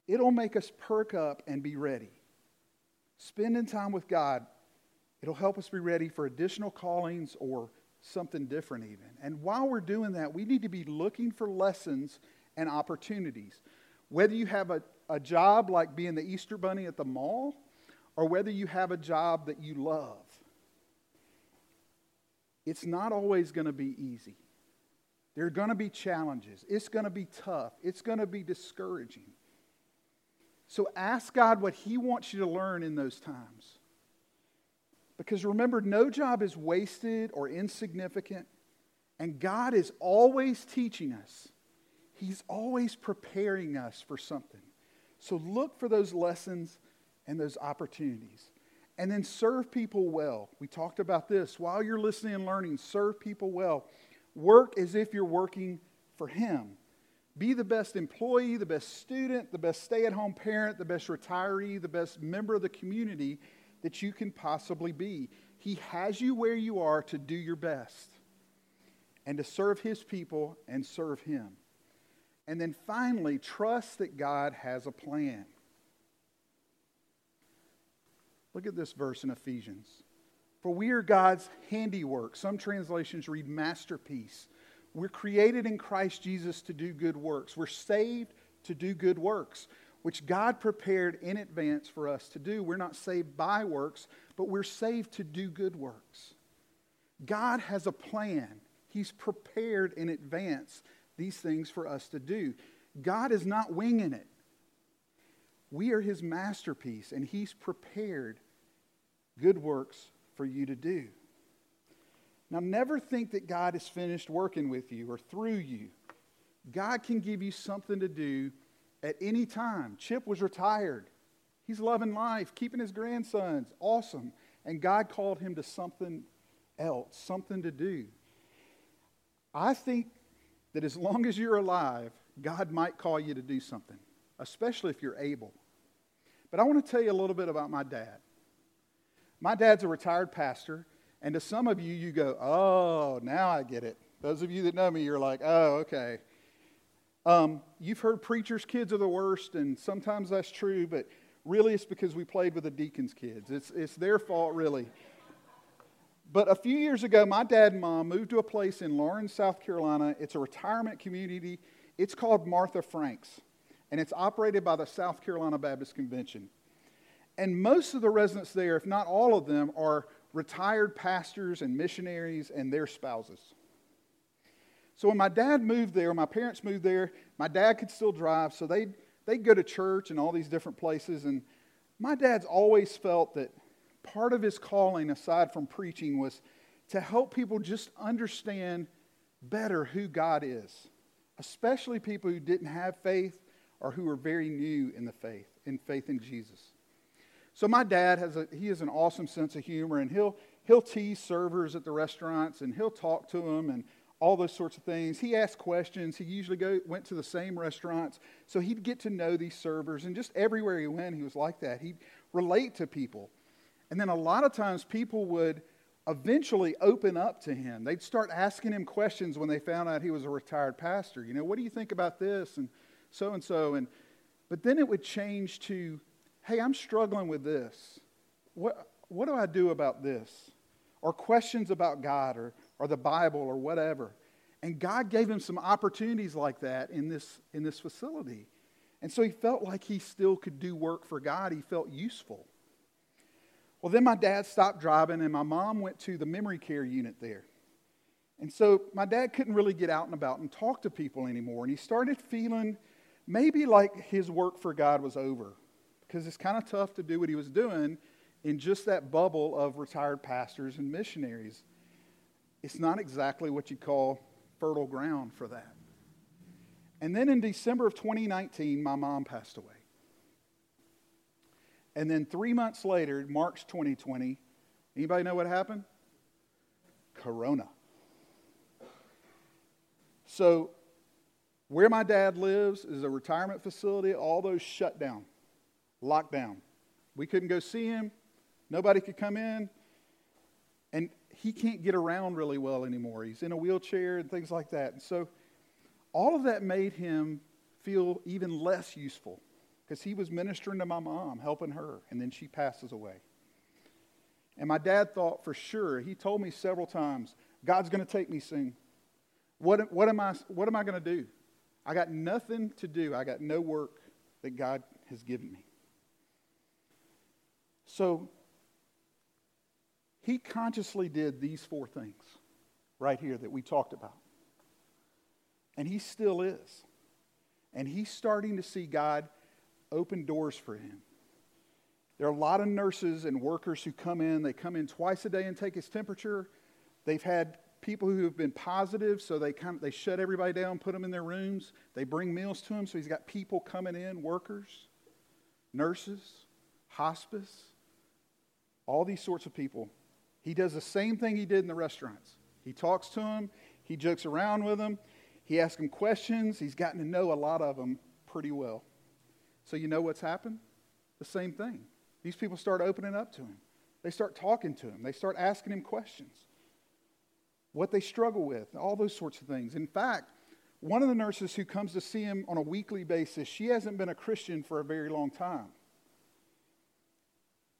it'll 0.07 0.31
make 0.31 0.55
us 0.55 0.71
perk 0.79 1.13
up 1.13 1.41
and 1.47 1.61
be 1.61 1.75
ready. 1.75 2.11
Spending 3.17 3.65
time 3.65 3.91
with 3.91 4.07
God, 4.07 4.45
it'll 5.21 5.35
help 5.35 5.57
us 5.57 5.69
be 5.69 5.79
ready 5.79 6.09
for 6.09 6.25
additional 6.25 6.71
callings 6.71 7.35
or 7.39 7.69
something 8.01 8.47
different, 8.47 8.85
even. 8.85 9.05
And 9.21 9.41
while 9.41 9.67
we're 9.67 9.81
doing 9.81 10.13
that, 10.13 10.33
we 10.33 10.45
need 10.45 10.63
to 10.63 10.69
be 10.69 10.83
looking 10.83 11.31
for 11.31 11.49
lessons 11.49 12.19
and 12.57 12.67
opportunities. 12.67 13.61
Whether 14.09 14.33
you 14.33 14.45
have 14.47 14.71
a, 14.71 14.81
a 15.09 15.19
job 15.19 15.69
like 15.69 15.95
being 15.95 16.15
the 16.15 16.23
Easter 16.23 16.57
Bunny 16.57 16.87
at 16.87 16.97
the 16.97 17.05
mall, 17.05 17.55
or 18.15 18.25
whether 18.27 18.51
you 18.51 18.67
have 18.67 18.91
a 18.91 18.97
job 18.97 19.45
that 19.45 19.61
you 19.61 19.75
love 19.75 20.25
it's 22.65 22.85
not 22.85 23.11
always 23.11 23.51
going 23.51 23.65
to 23.65 23.73
be 23.73 23.95
easy. 23.97 24.37
There 25.35 25.45
are 25.45 25.51
going 25.51 25.69
to 25.69 25.75
be 25.75 25.89
challenges. 25.89 26.65
It's 26.69 26.89
going 26.89 27.05
to 27.05 27.11
be 27.11 27.25
tough. 27.25 27.73
It's 27.81 28.01
going 28.01 28.19
to 28.19 28.27
be 28.27 28.43
discouraging. 28.43 29.31
So 30.67 30.87
ask 30.95 31.33
God 31.33 31.61
what 31.61 31.73
He 31.73 31.97
wants 31.97 32.33
you 32.33 32.41
to 32.41 32.47
learn 32.47 32.83
in 32.83 32.95
those 32.95 33.19
times. 33.19 33.79
Because 35.17 35.45
remember, 35.45 35.81
no 35.81 36.09
job 36.09 36.41
is 36.41 36.57
wasted 36.57 37.31
or 37.33 37.47
insignificant, 37.47 38.47
and 39.19 39.39
God 39.39 39.73
is 39.73 39.91
always 39.99 40.65
teaching 40.65 41.13
us. 41.13 41.49
He's 42.13 42.43
always 42.47 42.95
preparing 42.95 43.77
us 43.77 44.03
for 44.07 44.17
something. 44.17 44.61
So 45.19 45.37
look 45.37 45.79
for 45.79 45.87
those 45.87 46.13
lessons 46.13 46.79
and 47.27 47.39
those 47.39 47.57
opportunities 47.57 48.50
and 49.01 49.11
then 49.11 49.23
serve 49.23 49.71
people 49.71 50.09
well. 50.09 50.47
We 50.59 50.67
talked 50.67 50.99
about 50.99 51.27
this. 51.27 51.59
While 51.59 51.81
you're 51.81 51.99
listening 51.99 52.35
and 52.35 52.45
learning, 52.45 52.77
serve 52.77 53.19
people 53.19 53.49
well. 53.49 53.87
Work 54.35 54.77
as 54.77 54.93
if 54.93 55.11
you're 55.11 55.25
working 55.25 55.79
for 56.17 56.27
Him. 56.27 56.73
Be 57.35 57.53
the 57.53 57.63
best 57.63 57.95
employee, 57.95 58.57
the 58.57 58.65
best 58.67 58.99
student, 58.99 59.51
the 59.51 59.57
best 59.57 59.83
stay 59.83 60.05
at 60.05 60.13
home 60.13 60.35
parent, 60.35 60.77
the 60.77 60.85
best 60.85 61.07
retiree, 61.07 61.81
the 61.81 61.87
best 61.87 62.21
member 62.21 62.53
of 62.53 62.61
the 62.61 62.69
community 62.69 63.39
that 63.81 64.03
you 64.03 64.13
can 64.13 64.29
possibly 64.29 64.91
be. 64.91 65.29
He 65.57 65.79
has 65.89 66.21
you 66.21 66.35
where 66.35 66.53
you 66.53 66.79
are 66.79 67.01
to 67.01 67.17
do 67.17 67.33
your 67.33 67.55
best 67.55 68.11
and 69.25 69.35
to 69.39 69.43
serve 69.43 69.79
His 69.79 70.03
people 70.03 70.59
and 70.67 70.85
serve 70.85 71.21
Him. 71.21 71.53
And 72.47 72.61
then 72.61 72.75
finally, 72.85 73.39
trust 73.39 73.97
that 73.97 74.15
God 74.15 74.53
has 74.53 74.85
a 74.85 74.91
plan. 74.91 75.47
Look 78.53 78.67
at 78.67 78.75
this 78.75 78.93
verse 78.93 79.23
in 79.23 79.31
Ephesians. 79.31 79.87
For 80.61 80.71
we 80.71 80.91
are 80.91 81.01
God's 81.01 81.49
handiwork. 81.69 82.35
Some 82.35 82.57
translations 82.57 83.27
read 83.27 83.47
masterpiece. 83.47 84.47
We're 84.93 85.09
created 85.09 85.65
in 85.65 85.77
Christ 85.77 86.21
Jesus 86.21 86.61
to 86.63 86.73
do 86.73 86.93
good 86.93 87.17
works. 87.17 87.55
We're 87.57 87.65
saved 87.65 88.33
to 88.63 88.75
do 88.75 88.93
good 88.93 89.17
works, 89.17 89.67
which 90.03 90.25
God 90.25 90.59
prepared 90.59 91.17
in 91.21 91.37
advance 91.37 91.87
for 91.87 92.07
us 92.07 92.27
to 92.29 92.39
do. 92.39 92.61
We're 92.61 92.77
not 92.77 92.95
saved 92.95 93.35
by 93.37 93.63
works, 93.63 94.07
but 94.35 94.49
we're 94.49 94.63
saved 94.63 95.13
to 95.13 95.23
do 95.23 95.49
good 95.49 95.75
works. 95.75 96.35
God 97.25 97.59
has 97.61 97.87
a 97.87 97.91
plan. 97.91 98.61
He's 98.89 99.11
prepared 99.11 99.93
in 99.93 100.09
advance 100.09 100.83
these 101.17 101.37
things 101.37 101.69
for 101.69 101.87
us 101.87 102.07
to 102.09 102.19
do. 102.19 102.53
God 103.01 103.31
is 103.31 103.45
not 103.45 103.73
winging 103.73 104.13
it. 104.13 104.27
We 105.71 105.91
are 105.91 106.01
his 106.01 106.21
masterpiece, 106.21 107.13
and 107.13 107.25
he's 107.25 107.53
prepared 107.53 108.39
good 109.39 109.57
works 109.57 110.11
for 110.35 110.45
you 110.45 110.65
to 110.65 110.75
do. 110.75 111.07
Now, 112.49 112.59
never 112.59 112.99
think 112.99 113.31
that 113.31 113.47
God 113.47 113.75
is 113.75 113.87
finished 113.87 114.29
working 114.29 114.69
with 114.69 114.91
you 114.91 115.09
or 115.09 115.17
through 115.17 115.55
you. 115.55 115.87
God 116.69 117.03
can 117.03 117.21
give 117.21 117.41
you 117.41 117.51
something 117.51 118.01
to 118.01 118.09
do 118.09 118.51
at 119.01 119.15
any 119.21 119.45
time. 119.45 119.95
Chip 119.97 120.27
was 120.27 120.41
retired. 120.41 121.09
He's 121.65 121.79
loving 121.79 122.13
life, 122.13 122.53
keeping 122.53 122.81
his 122.81 122.91
grandsons. 122.91 123.67
Awesome. 123.79 124.33
And 124.65 124.81
God 124.81 125.07
called 125.07 125.39
him 125.39 125.55
to 125.55 125.63
something 125.63 126.23
else, 126.77 127.17
something 127.17 127.63
to 127.63 127.71
do. 127.71 128.07
I 129.53 129.73
think 129.73 130.07
that 130.73 130.83
as 130.83 130.97
long 130.97 131.25
as 131.25 131.37
you're 131.37 131.57
alive, 131.57 132.11
God 132.41 132.71
might 132.71 132.97
call 132.97 133.19
you 133.19 133.33
to 133.33 133.41
do 133.41 133.59
something, 133.61 133.97
especially 134.39 134.91
if 134.91 135.01
you're 135.01 135.17
able. 135.17 135.53
But 136.51 136.59
I 136.59 136.63
want 136.63 136.85
to 136.85 136.91
tell 136.91 137.01
you 137.01 137.11
a 137.11 137.13
little 137.13 137.33
bit 137.33 137.49
about 137.49 137.69
my 137.69 137.83
dad. 137.83 138.17
My 139.39 139.55
dad's 139.55 139.83
a 139.83 139.87
retired 139.87 140.31
pastor, 140.31 140.85
and 141.21 141.33
to 141.33 141.39
some 141.39 141.67
of 141.67 141.79
you, 141.79 141.93
you 141.93 142.11
go, 142.11 142.37
oh, 142.39 143.19
now 143.23 143.49
I 143.49 143.63
get 143.63 143.83
it. 143.83 143.97
Those 144.21 144.43
of 144.43 144.51
you 144.51 144.63
that 144.63 144.75
know 144.75 144.91
me, 144.91 145.01
you're 145.01 145.17
like, 145.17 145.41
oh, 145.43 145.77
okay. 145.77 146.17
Um, 147.25 147.61
you've 147.79 147.99
heard 147.99 148.21
preachers' 148.21 148.65
kids 148.65 148.93
are 148.93 148.97
the 148.97 149.07
worst, 149.07 149.55
and 149.55 149.77
sometimes 149.79 150.29
that's 150.29 150.51
true, 150.51 150.85
but 150.85 151.07
really 151.45 151.73
it's 151.73 151.85
because 151.85 152.15
we 152.15 152.25
played 152.25 152.53
with 152.53 152.65
the 152.65 152.71
deacons' 152.71 153.13
kids. 153.13 153.49
It's, 153.49 153.71
it's 153.71 153.95
their 153.95 154.19
fault, 154.19 154.53
really. 154.53 154.87
But 156.33 156.49
a 156.49 156.55
few 156.55 156.77
years 156.77 157.03
ago, 157.03 157.25
my 157.25 157.43
dad 157.43 157.73
and 157.73 157.81
mom 157.81 158.07
moved 158.07 158.29
to 158.29 158.39
a 158.39 158.43
place 158.43 158.81
in 158.81 158.95
Laurens, 158.95 159.33
South 159.33 159.59
Carolina. 159.59 160.15
It's 160.19 160.35
a 160.35 160.39
retirement 160.39 160.99
community. 160.99 161.59
It's 161.97 162.15
called 162.15 162.47
Martha 162.47 162.81
Franks, 162.81 163.41
and 163.91 163.99
it's 163.99 164.13
operated 164.15 164.63
by 164.63 164.75
the 164.75 164.85
South 164.85 165.23
Carolina 165.23 165.57
Baptist 165.57 165.95
Convention. 165.95 166.49
And 167.37 167.61
most 167.61 167.93
of 167.93 168.01
the 168.01 168.09
residents 168.09 168.53
there, 168.53 168.75
if 168.75 168.85
not 168.85 169.07
all 169.07 169.37
of 169.37 169.45
them, 169.45 169.71
are 169.77 170.07
retired 170.33 170.95
pastors 170.95 171.61
and 171.61 171.75
missionaries 171.75 172.49
and 172.49 172.71
their 172.71 172.87
spouses. 172.87 173.39
So 174.95 175.07
when 175.07 175.17
my 175.17 175.29
dad 175.29 175.61
moved 175.61 175.93
there, 175.93 176.13
my 176.13 176.25
parents 176.25 176.63
moved 176.63 176.83
there, 176.83 177.11
my 177.37 177.47
dad 177.47 177.73
could 177.73 177.89
still 177.89 178.11
drive, 178.11 178.53
so 178.53 178.67
they'd, 178.67 178.93
they'd 179.25 179.43
go 179.43 179.53
to 179.53 179.63
church 179.63 180.11
and 180.11 180.19
all 180.19 180.31
these 180.31 180.47
different 180.47 180.77
places. 180.77 181.25
And 181.25 181.41
my 181.99 182.15
dad's 182.15 182.45
always 182.45 182.95
felt 182.95 183.33
that 183.35 183.51
part 184.03 184.31
of 184.31 184.41
his 184.41 184.59
calling, 184.59 185.09
aside 185.09 185.51
from 185.51 185.65
preaching, 185.67 186.19
was 186.19 186.41
to 186.89 187.01
help 187.01 187.33
people 187.33 187.59
just 187.59 187.89
understand 187.99 188.87
better 189.41 189.85
who 189.85 190.07
God 190.07 190.43
is, 190.45 190.87
especially 191.39 191.99
people 191.99 192.29
who 192.29 192.39
didn't 192.39 192.67
have 192.67 192.95
faith 192.97 193.40
or 193.81 193.91
who 193.91 194.07
are 194.07 194.15
very 194.15 194.49
new 194.49 194.93
in 194.95 195.05
the 195.05 195.11
faith, 195.11 195.47
in 195.65 195.77
faith 195.77 196.09
in 196.09 196.19
Jesus. 196.19 196.73
So 197.53 197.67
my 197.67 197.83
dad 197.83 198.19
has 198.19 198.37
a 198.37 198.47
he 198.53 198.67
has 198.67 198.81
an 198.81 198.89
awesome 198.89 199.27
sense 199.27 199.55
of 199.55 199.65
humor, 199.65 199.99
and 199.99 200.09
he'll 200.09 200.37
he'll 200.63 200.81
tease 200.81 201.19
servers 201.19 201.75
at 201.75 201.83
the 201.83 201.91
restaurants, 201.91 202.61
and 202.61 202.73
he'll 202.73 202.91
talk 202.91 203.27
to 203.29 203.41
them, 203.41 203.69
and 203.69 203.83
all 204.21 204.37
those 204.37 204.53
sorts 204.53 204.77
of 204.77 204.83
things. 204.83 205.19
He 205.19 205.35
asked 205.35 205.57
questions. 205.57 206.15
He 206.15 206.23
usually 206.23 206.55
go, 206.55 206.79
went 206.85 207.03
to 207.05 207.15
the 207.15 207.23
same 207.23 207.59
restaurants, 207.59 208.19
so 208.45 208.59
he'd 208.59 208.83
get 208.83 208.99
to 209.01 209.09
know 209.09 209.35
these 209.35 209.55
servers, 209.55 210.05
and 210.05 210.15
just 210.15 210.31
everywhere 210.35 210.79
he 210.79 210.87
went, 210.87 211.15
he 211.15 211.23
was 211.23 211.35
like 211.35 211.59
that. 211.61 211.81
He'd 211.81 211.97
relate 212.31 212.75
to 212.75 212.87
people. 212.87 213.29
And 213.89 213.99
then 213.99 214.09
a 214.09 214.15
lot 214.15 214.45
of 214.45 214.53
times 214.53 214.85
people 214.85 215.25
would 215.25 215.63
eventually 216.07 216.75
open 216.81 217.17
up 217.17 217.41
to 217.41 217.53
him. 217.53 217.83
They'd 217.83 218.01
start 218.01 218.29
asking 218.33 218.71
him 218.71 218.85
questions 218.85 219.37
when 219.37 219.49
they 219.49 219.59
found 219.59 219.89
out 219.89 220.01
he 220.01 220.11
was 220.11 220.23
a 220.23 220.29
retired 220.29 220.77
pastor. 220.77 221.25
You 221.25 221.33
know, 221.33 221.43
what 221.43 221.57
do 221.57 221.63
you 221.63 221.69
think 221.69 221.91
about 221.91 222.19
this 222.19 222.57
and 222.57 222.69
so 223.11 223.33
and 223.33 223.43
so 223.43 223.75
and 223.75 223.87
but 224.49 224.63
then 224.63 224.79
it 224.79 224.87
would 224.87 225.01
change 225.01 225.61
to, 225.61 225.97
"Hey, 226.41 226.59
I'm 226.59 226.73
struggling 226.73 227.29
with 227.29 227.41
this. 227.41 228.01
What 228.53 228.91
what 229.07 229.27
do 229.27 229.33
I 229.33 229.45
do 229.45 229.69
about 229.69 230.03
this?" 230.03 230.51
Or 231.01 231.13
questions 231.13 231.71
about 231.71 232.01
God 232.01 232.37
or 232.37 232.53
or 232.77 232.87
the 232.87 232.97
Bible 232.97 233.39
or 233.39 233.55
whatever. 233.55 234.13
And 234.61 234.77
God 234.77 235.09
gave 235.09 235.29
him 235.29 235.39
some 235.39 235.57
opportunities 235.57 236.35
like 236.35 236.59
that 236.59 236.89
in 236.91 237.07
this 237.07 237.39
in 237.53 237.63
this 237.63 237.79
facility. 237.79 238.47
And 239.01 239.11
so 239.11 239.21
he 239.21 239.29
felt 239.29 239.63
like 239.63 239.83
he 239.83 239.99
still 239.99 240.35
could 240.35 240.59
do 240.59 240.75
work 240.75 241.05
for 241.05 241.19
God. 241.19 241.51
He 241.51 241.61
felt 241.61 241.89
useful. 241.89 242.45
Well, 243.81 243.91
then 243.91 244.03
my 244.03 244.15
dad 244.15 244.45
stopped 244.45 244.79
driving, 244.79 245.21
and 245.21 245.31
my 245.31 245.43
mom 245.43 245.79
went 245.79 245.97
to 245.99 246.17
the 246.17 246.25
memory 246.25 246.59
care 246.59 246.83
unit 246.83 247.15
there. 247.19 247.45
And 248.39 248.51
so 248.51 248.81
my 248.93 249.05
dad 249.05 249.33
couldn't 249.33 249.53
really 249.53 249.73
get 249.73 249.89
out 249.89 250.05
and 250.05 250.13
about 250.13 250.39
and 250.39 250.51
talk 250.51 250.81
to 250.81 250.89
people 250.89 251.27
anymore. 251.27 251.63
And 251.63 251.71
he 251.71 251.77
started 251.77 252.19
feeling 252.19 252.77
maybe 253.31 253.65
like 253.65 253.95
his 253.95 254.29
work 254.29 254.59
for 254.59 254.73
God 254.73 255.01
was 255.01 255.15
over 255.15 255.53
because 256.05 256.27
it's 256.27 256.37
kind 256.37 256.57
of 256.57 256.69
tough 256.69 256.93
to 256.95 257.03
do 257.03 257.19
what 257.19 257.29
he 257.29 257.35
was 257.35 257.47
doing 257.47 257.97
in 258.43 258.59
just 258.59 258.85
that 258.87 259.09
bubble 259.09 259.57
of 259.57 259.77
retired 259.77 260.21
pastors 260.21 260.77
and 260.77 260.91
missionaries. 260.91 261.63
It's 262.61 262.77
not 262.77 262.99
exactly 262.99 263.49
what 263.49 263.71
you 263.71 263.77
call 263.77 264.19
fertile 264.59 264.85
ground 264.85 265.33
for 265.33 265.47
that. 265.47 265.73
And 266.99 267.15
then 267.15 267.29
in 267.29 267.39
December 267.39 267.87
of 267.87 267.95
2019, 267.95 268.83
my 268.83 268.95
mom 268.95 269.23
passed 269.23 269.57
away. 269.57 269.67
And 271.95 272.11
then 272.11 272.25
three 272.25 272.53
months 272.53 272.83
later, 272.83 273.25
March 273.27 273.65
2020, 273.67 274.37
anybody 274.97 275.23
know 275.23 275.35
what 275.35 275.47
happened? 275.47 275.85
Corona. 277.13 277.67
So, 280.25 280.71
where 281.71 281.87
my 281.87 282.03
dad 282.03 282.37
lives 282.37 282.83
is 282.83 283.03
a 283.03 283.09
retirement 283.09 283.63
facility, 283.63 284.13
all 284.13 284.41
those 284.41 284.61
shut 284.61 284.99
down, 284.99 285.23
locked 286.01 286.33
down. 286.33 286.57
We 287.15 287.25
couldn't 287.25 287.47
go 287.47 287.61
see 287.61 287.85
him, 287.85 288.11
nobody 288.69 288.99
could 288.99 289.15
come 289.15 289.37
in, 289.37 289.69
and 290.91 291.09
he 291.29 291.53
can't 291.53 291.81
get 291.81 291.95
around 291.95 292.35
really 292.35 292.57
well 292.57 292.83
anymore. 292.83 293.23
He's 293.23 293.41
in 293.41 293.53
a 293.53 293.55
wheelchair 293.55 294.17
and 294.17 294.29
things 294.29 294.51
like 294.51 294.71
that. 294.71 294.91
And 294.91 295.01
so, 295.01 295.29
all 296.11 296.35
of 296.35 296.43
that 296.43 296.61
made 296.61 296.91
him 296.91 297.39
feel 297.83 298.19
even 298.25 298.51
less 298.51 298.97
useful 298.97 299.41
because 299.87 300.01
he 300.01 300.13
was 300.13 300.29
ministering 300.29 300.79
to 300.79 300.85
my 300.85 300.99
mom, 300.99 301.39
helping 301.39 301.71
her, 301.71 302.01
and 302.09 302.21
then 302.21 302.31
she 302.31 302.49
passes 302.49 302.91
away. 302.91 303.21
And 304.57 304.67
my 304.67 304.77
dad 304.77 305.15
thought 305.15 305.45
for 305.45 305.53
sure, 305.53 306.01
he 306.01 306.15
told 306.15 306.41
me 306.41 306.51
several 306.51 306.85
times, 306.85 307.33
God's 307.63 307.87
going 307.87 308.05
to 308.05 308.11
take 308.11 308.29
me 308.29 308.41
soon. 308.41 308.73
What, 309.57 309.89
what 309.93 310.09
am 310.09 310.19
I, 310.19 310.33
what 310.49 310.67
am 310.67 310.75
I 310.75 310.83
going 310.83 311.01
to 311.01 311.15
do? 311.15 311.27
I 311.85 311.93
got 311.93 312.11
nothing 312.11 312.71
to 312.77 312.87
do. 312.87 313.15
I 313.15 313.23
got 313.23 313.41
no 313.41 313.59
work 313.59 314.01
that 314.43 314.51
God 314.51 314.83
has 315.09 315.23
given 315.23 315.51
me. 315.51 315.65
So 317.85 318.29
he 320.21 320.37
consciously 320.37 321.09
did 321.09 321.41
these 321.41 321.63
four 321.65 321.87
things 321.87 322.23
right 322.99 323.19
here 323.19 323.37
that 323.37 323.51
we 323.51 323.61
talked 323.61 323.93
about. 323.93 324.15
And 325.77 325.87
he 325.87 325.99
still 325.99 326.41
is. 326.41 326.85
And 327.73 327.87
he's 327.87 328.09
starting 328.09 328.57
to 328.57 328.63
see 328.63 328.85
God 328.85 329.27
open 329.91 330.25
doors 330.25 330.55
for 330.55 330.75
him. 330.75 330.99
There 332.17 332.27
are 332.27 332.31
a 332.31 332.37
lot 332.37 332.61
of 332.61 332.67
nurses 332.67 333.25
and 333.25 333.41
workers 333.41 333.83
who 333.83 333.91
come 333.91 334.21
in. 334.21 334.43
They 334.43 334.53
come 334.53 334.75
in 334.75 334.85
twice 334.85 335.25
a 335.25 335.29
day 335.29 335.45
and 335.45 335.57
take 335.57 335.73
his 335.73 335.89
temperature. 335.89 336.49
They've 337.05 337.23
had 337.23 337.57
people 337.81 338.07
who 338.09 338.23
have 338.23 338.37
been 338.37 338.51
positive, 338.51 339.21
so 339.21 339.39
they 339.39 339.51
kind 339.53 339.75
of, 339.75 339.81
they 339.81 339.91
shut 339.91 340.19
everybody 340.19 340.53
down, 340.53 340.79
put 340.79 340.93
them 340.93 341.03
in 341.03 341.11
their 341.11 341.23
rooms. 341.23 341.73
They 341.95 342.03
bring 342.03 342.33
meals 342.33 342.61
to 342.63 342.73
him, 342.73 342.85
so 342.85 342.97
he's 342.97 343.07
got 343.07 343.27
people 343.27 343.59
coming 343.59 343.95
in, 343.95 344.21
workers, 344.21 344.87
nurses, 345.73 346.21
hospice, 346.87 347.63
all 348.85 349.05
these 349.05 349.21
sorts 349.21 349.45
of 349.45 349.53
people. 349.53 349.89
He 350.41 350.53
does 350.53 350.73
the 350.73 350.81
same 350.81 351.17
thing 351.17 351.35
he 351.35 351.45
did 351.45 351.59
in 351.59 351.67
the 351.67 351.75
restaurants. 351.75 352.31
He 352.63 352.73
talks 352.73 353.09
to 353.09 353.19
them, 353.19 353.49
he 353.83 353.97
jokes 353.97 354.25
around 354.25 354.63
with 354.63 354.77
them, 354.77 354.99
he 355.43 355.59
asks 355.59 355.77
them 355.77 355.89
questions. 355.89 356.59
He's 356.59 356.75
gotten 356.75 356.99
to 356.99 357.05
know 357.05 357.31
a 357.31 357.35
lot 357.35 357.61
of 357.61 357.75
them 357.75 357.99
pretty 358.25 358.51
well. 358.51 358.83
So 359.65 359.75
you 359.75 359.87
know 359.87 360.01
what's 360.01 360.21
happened? 360.21 360.59
The 361.19 361.25
same 361.25 361.51
thing. 361.51 361.81
These 362.23 362.35
people 362.35 362.57
start 362.57 362.81
opening 362.81 363.15
up 363.15 363.33
to 363.33 363.41
him. 363.41 363.57
They 364.03 364.11
start 364.11 364.35
talking 364.35 364.73
to 364.75 364.87
him, 364.87 365.03
they 365.03 365.11
start 365.11 365.35
asking 365.37 365.73
him 365.73 365.81
questions, 365.81 366.35
what 367.73 367.91
they 367.91 367.99
struggle 367.99 368.45
with, 368.45 368.75
all 368.75 368.95
those 368.95 369.15
sorts 369.15 369.39
of 369.41 369.47
things. 369.47 369.75
In 369.75 369.87
fact, 369.87 370.25
one 370.81 371.03
of 371.03 371.09
the 371.09 371.15
nurses 371.15 371.55
who 371.55 371.63
comes 371.63 371.93
to 371.93 372.01
see 372.01 372.23
him 372.23 372.43
on 372.47 372.57
a 372.57 372.61
weekly 372.61 373.03
basis, 373.03 373.47
she 373.47 373.67
hasn't 373.67 373.97
been 373.97 374.09
a 374.09 374.15
Christian 374.15 374.63
for 374.63 374.79
a 374.79 374.83
very 374.83 375.09
long 375.09 375.29
time. 375.29 375.67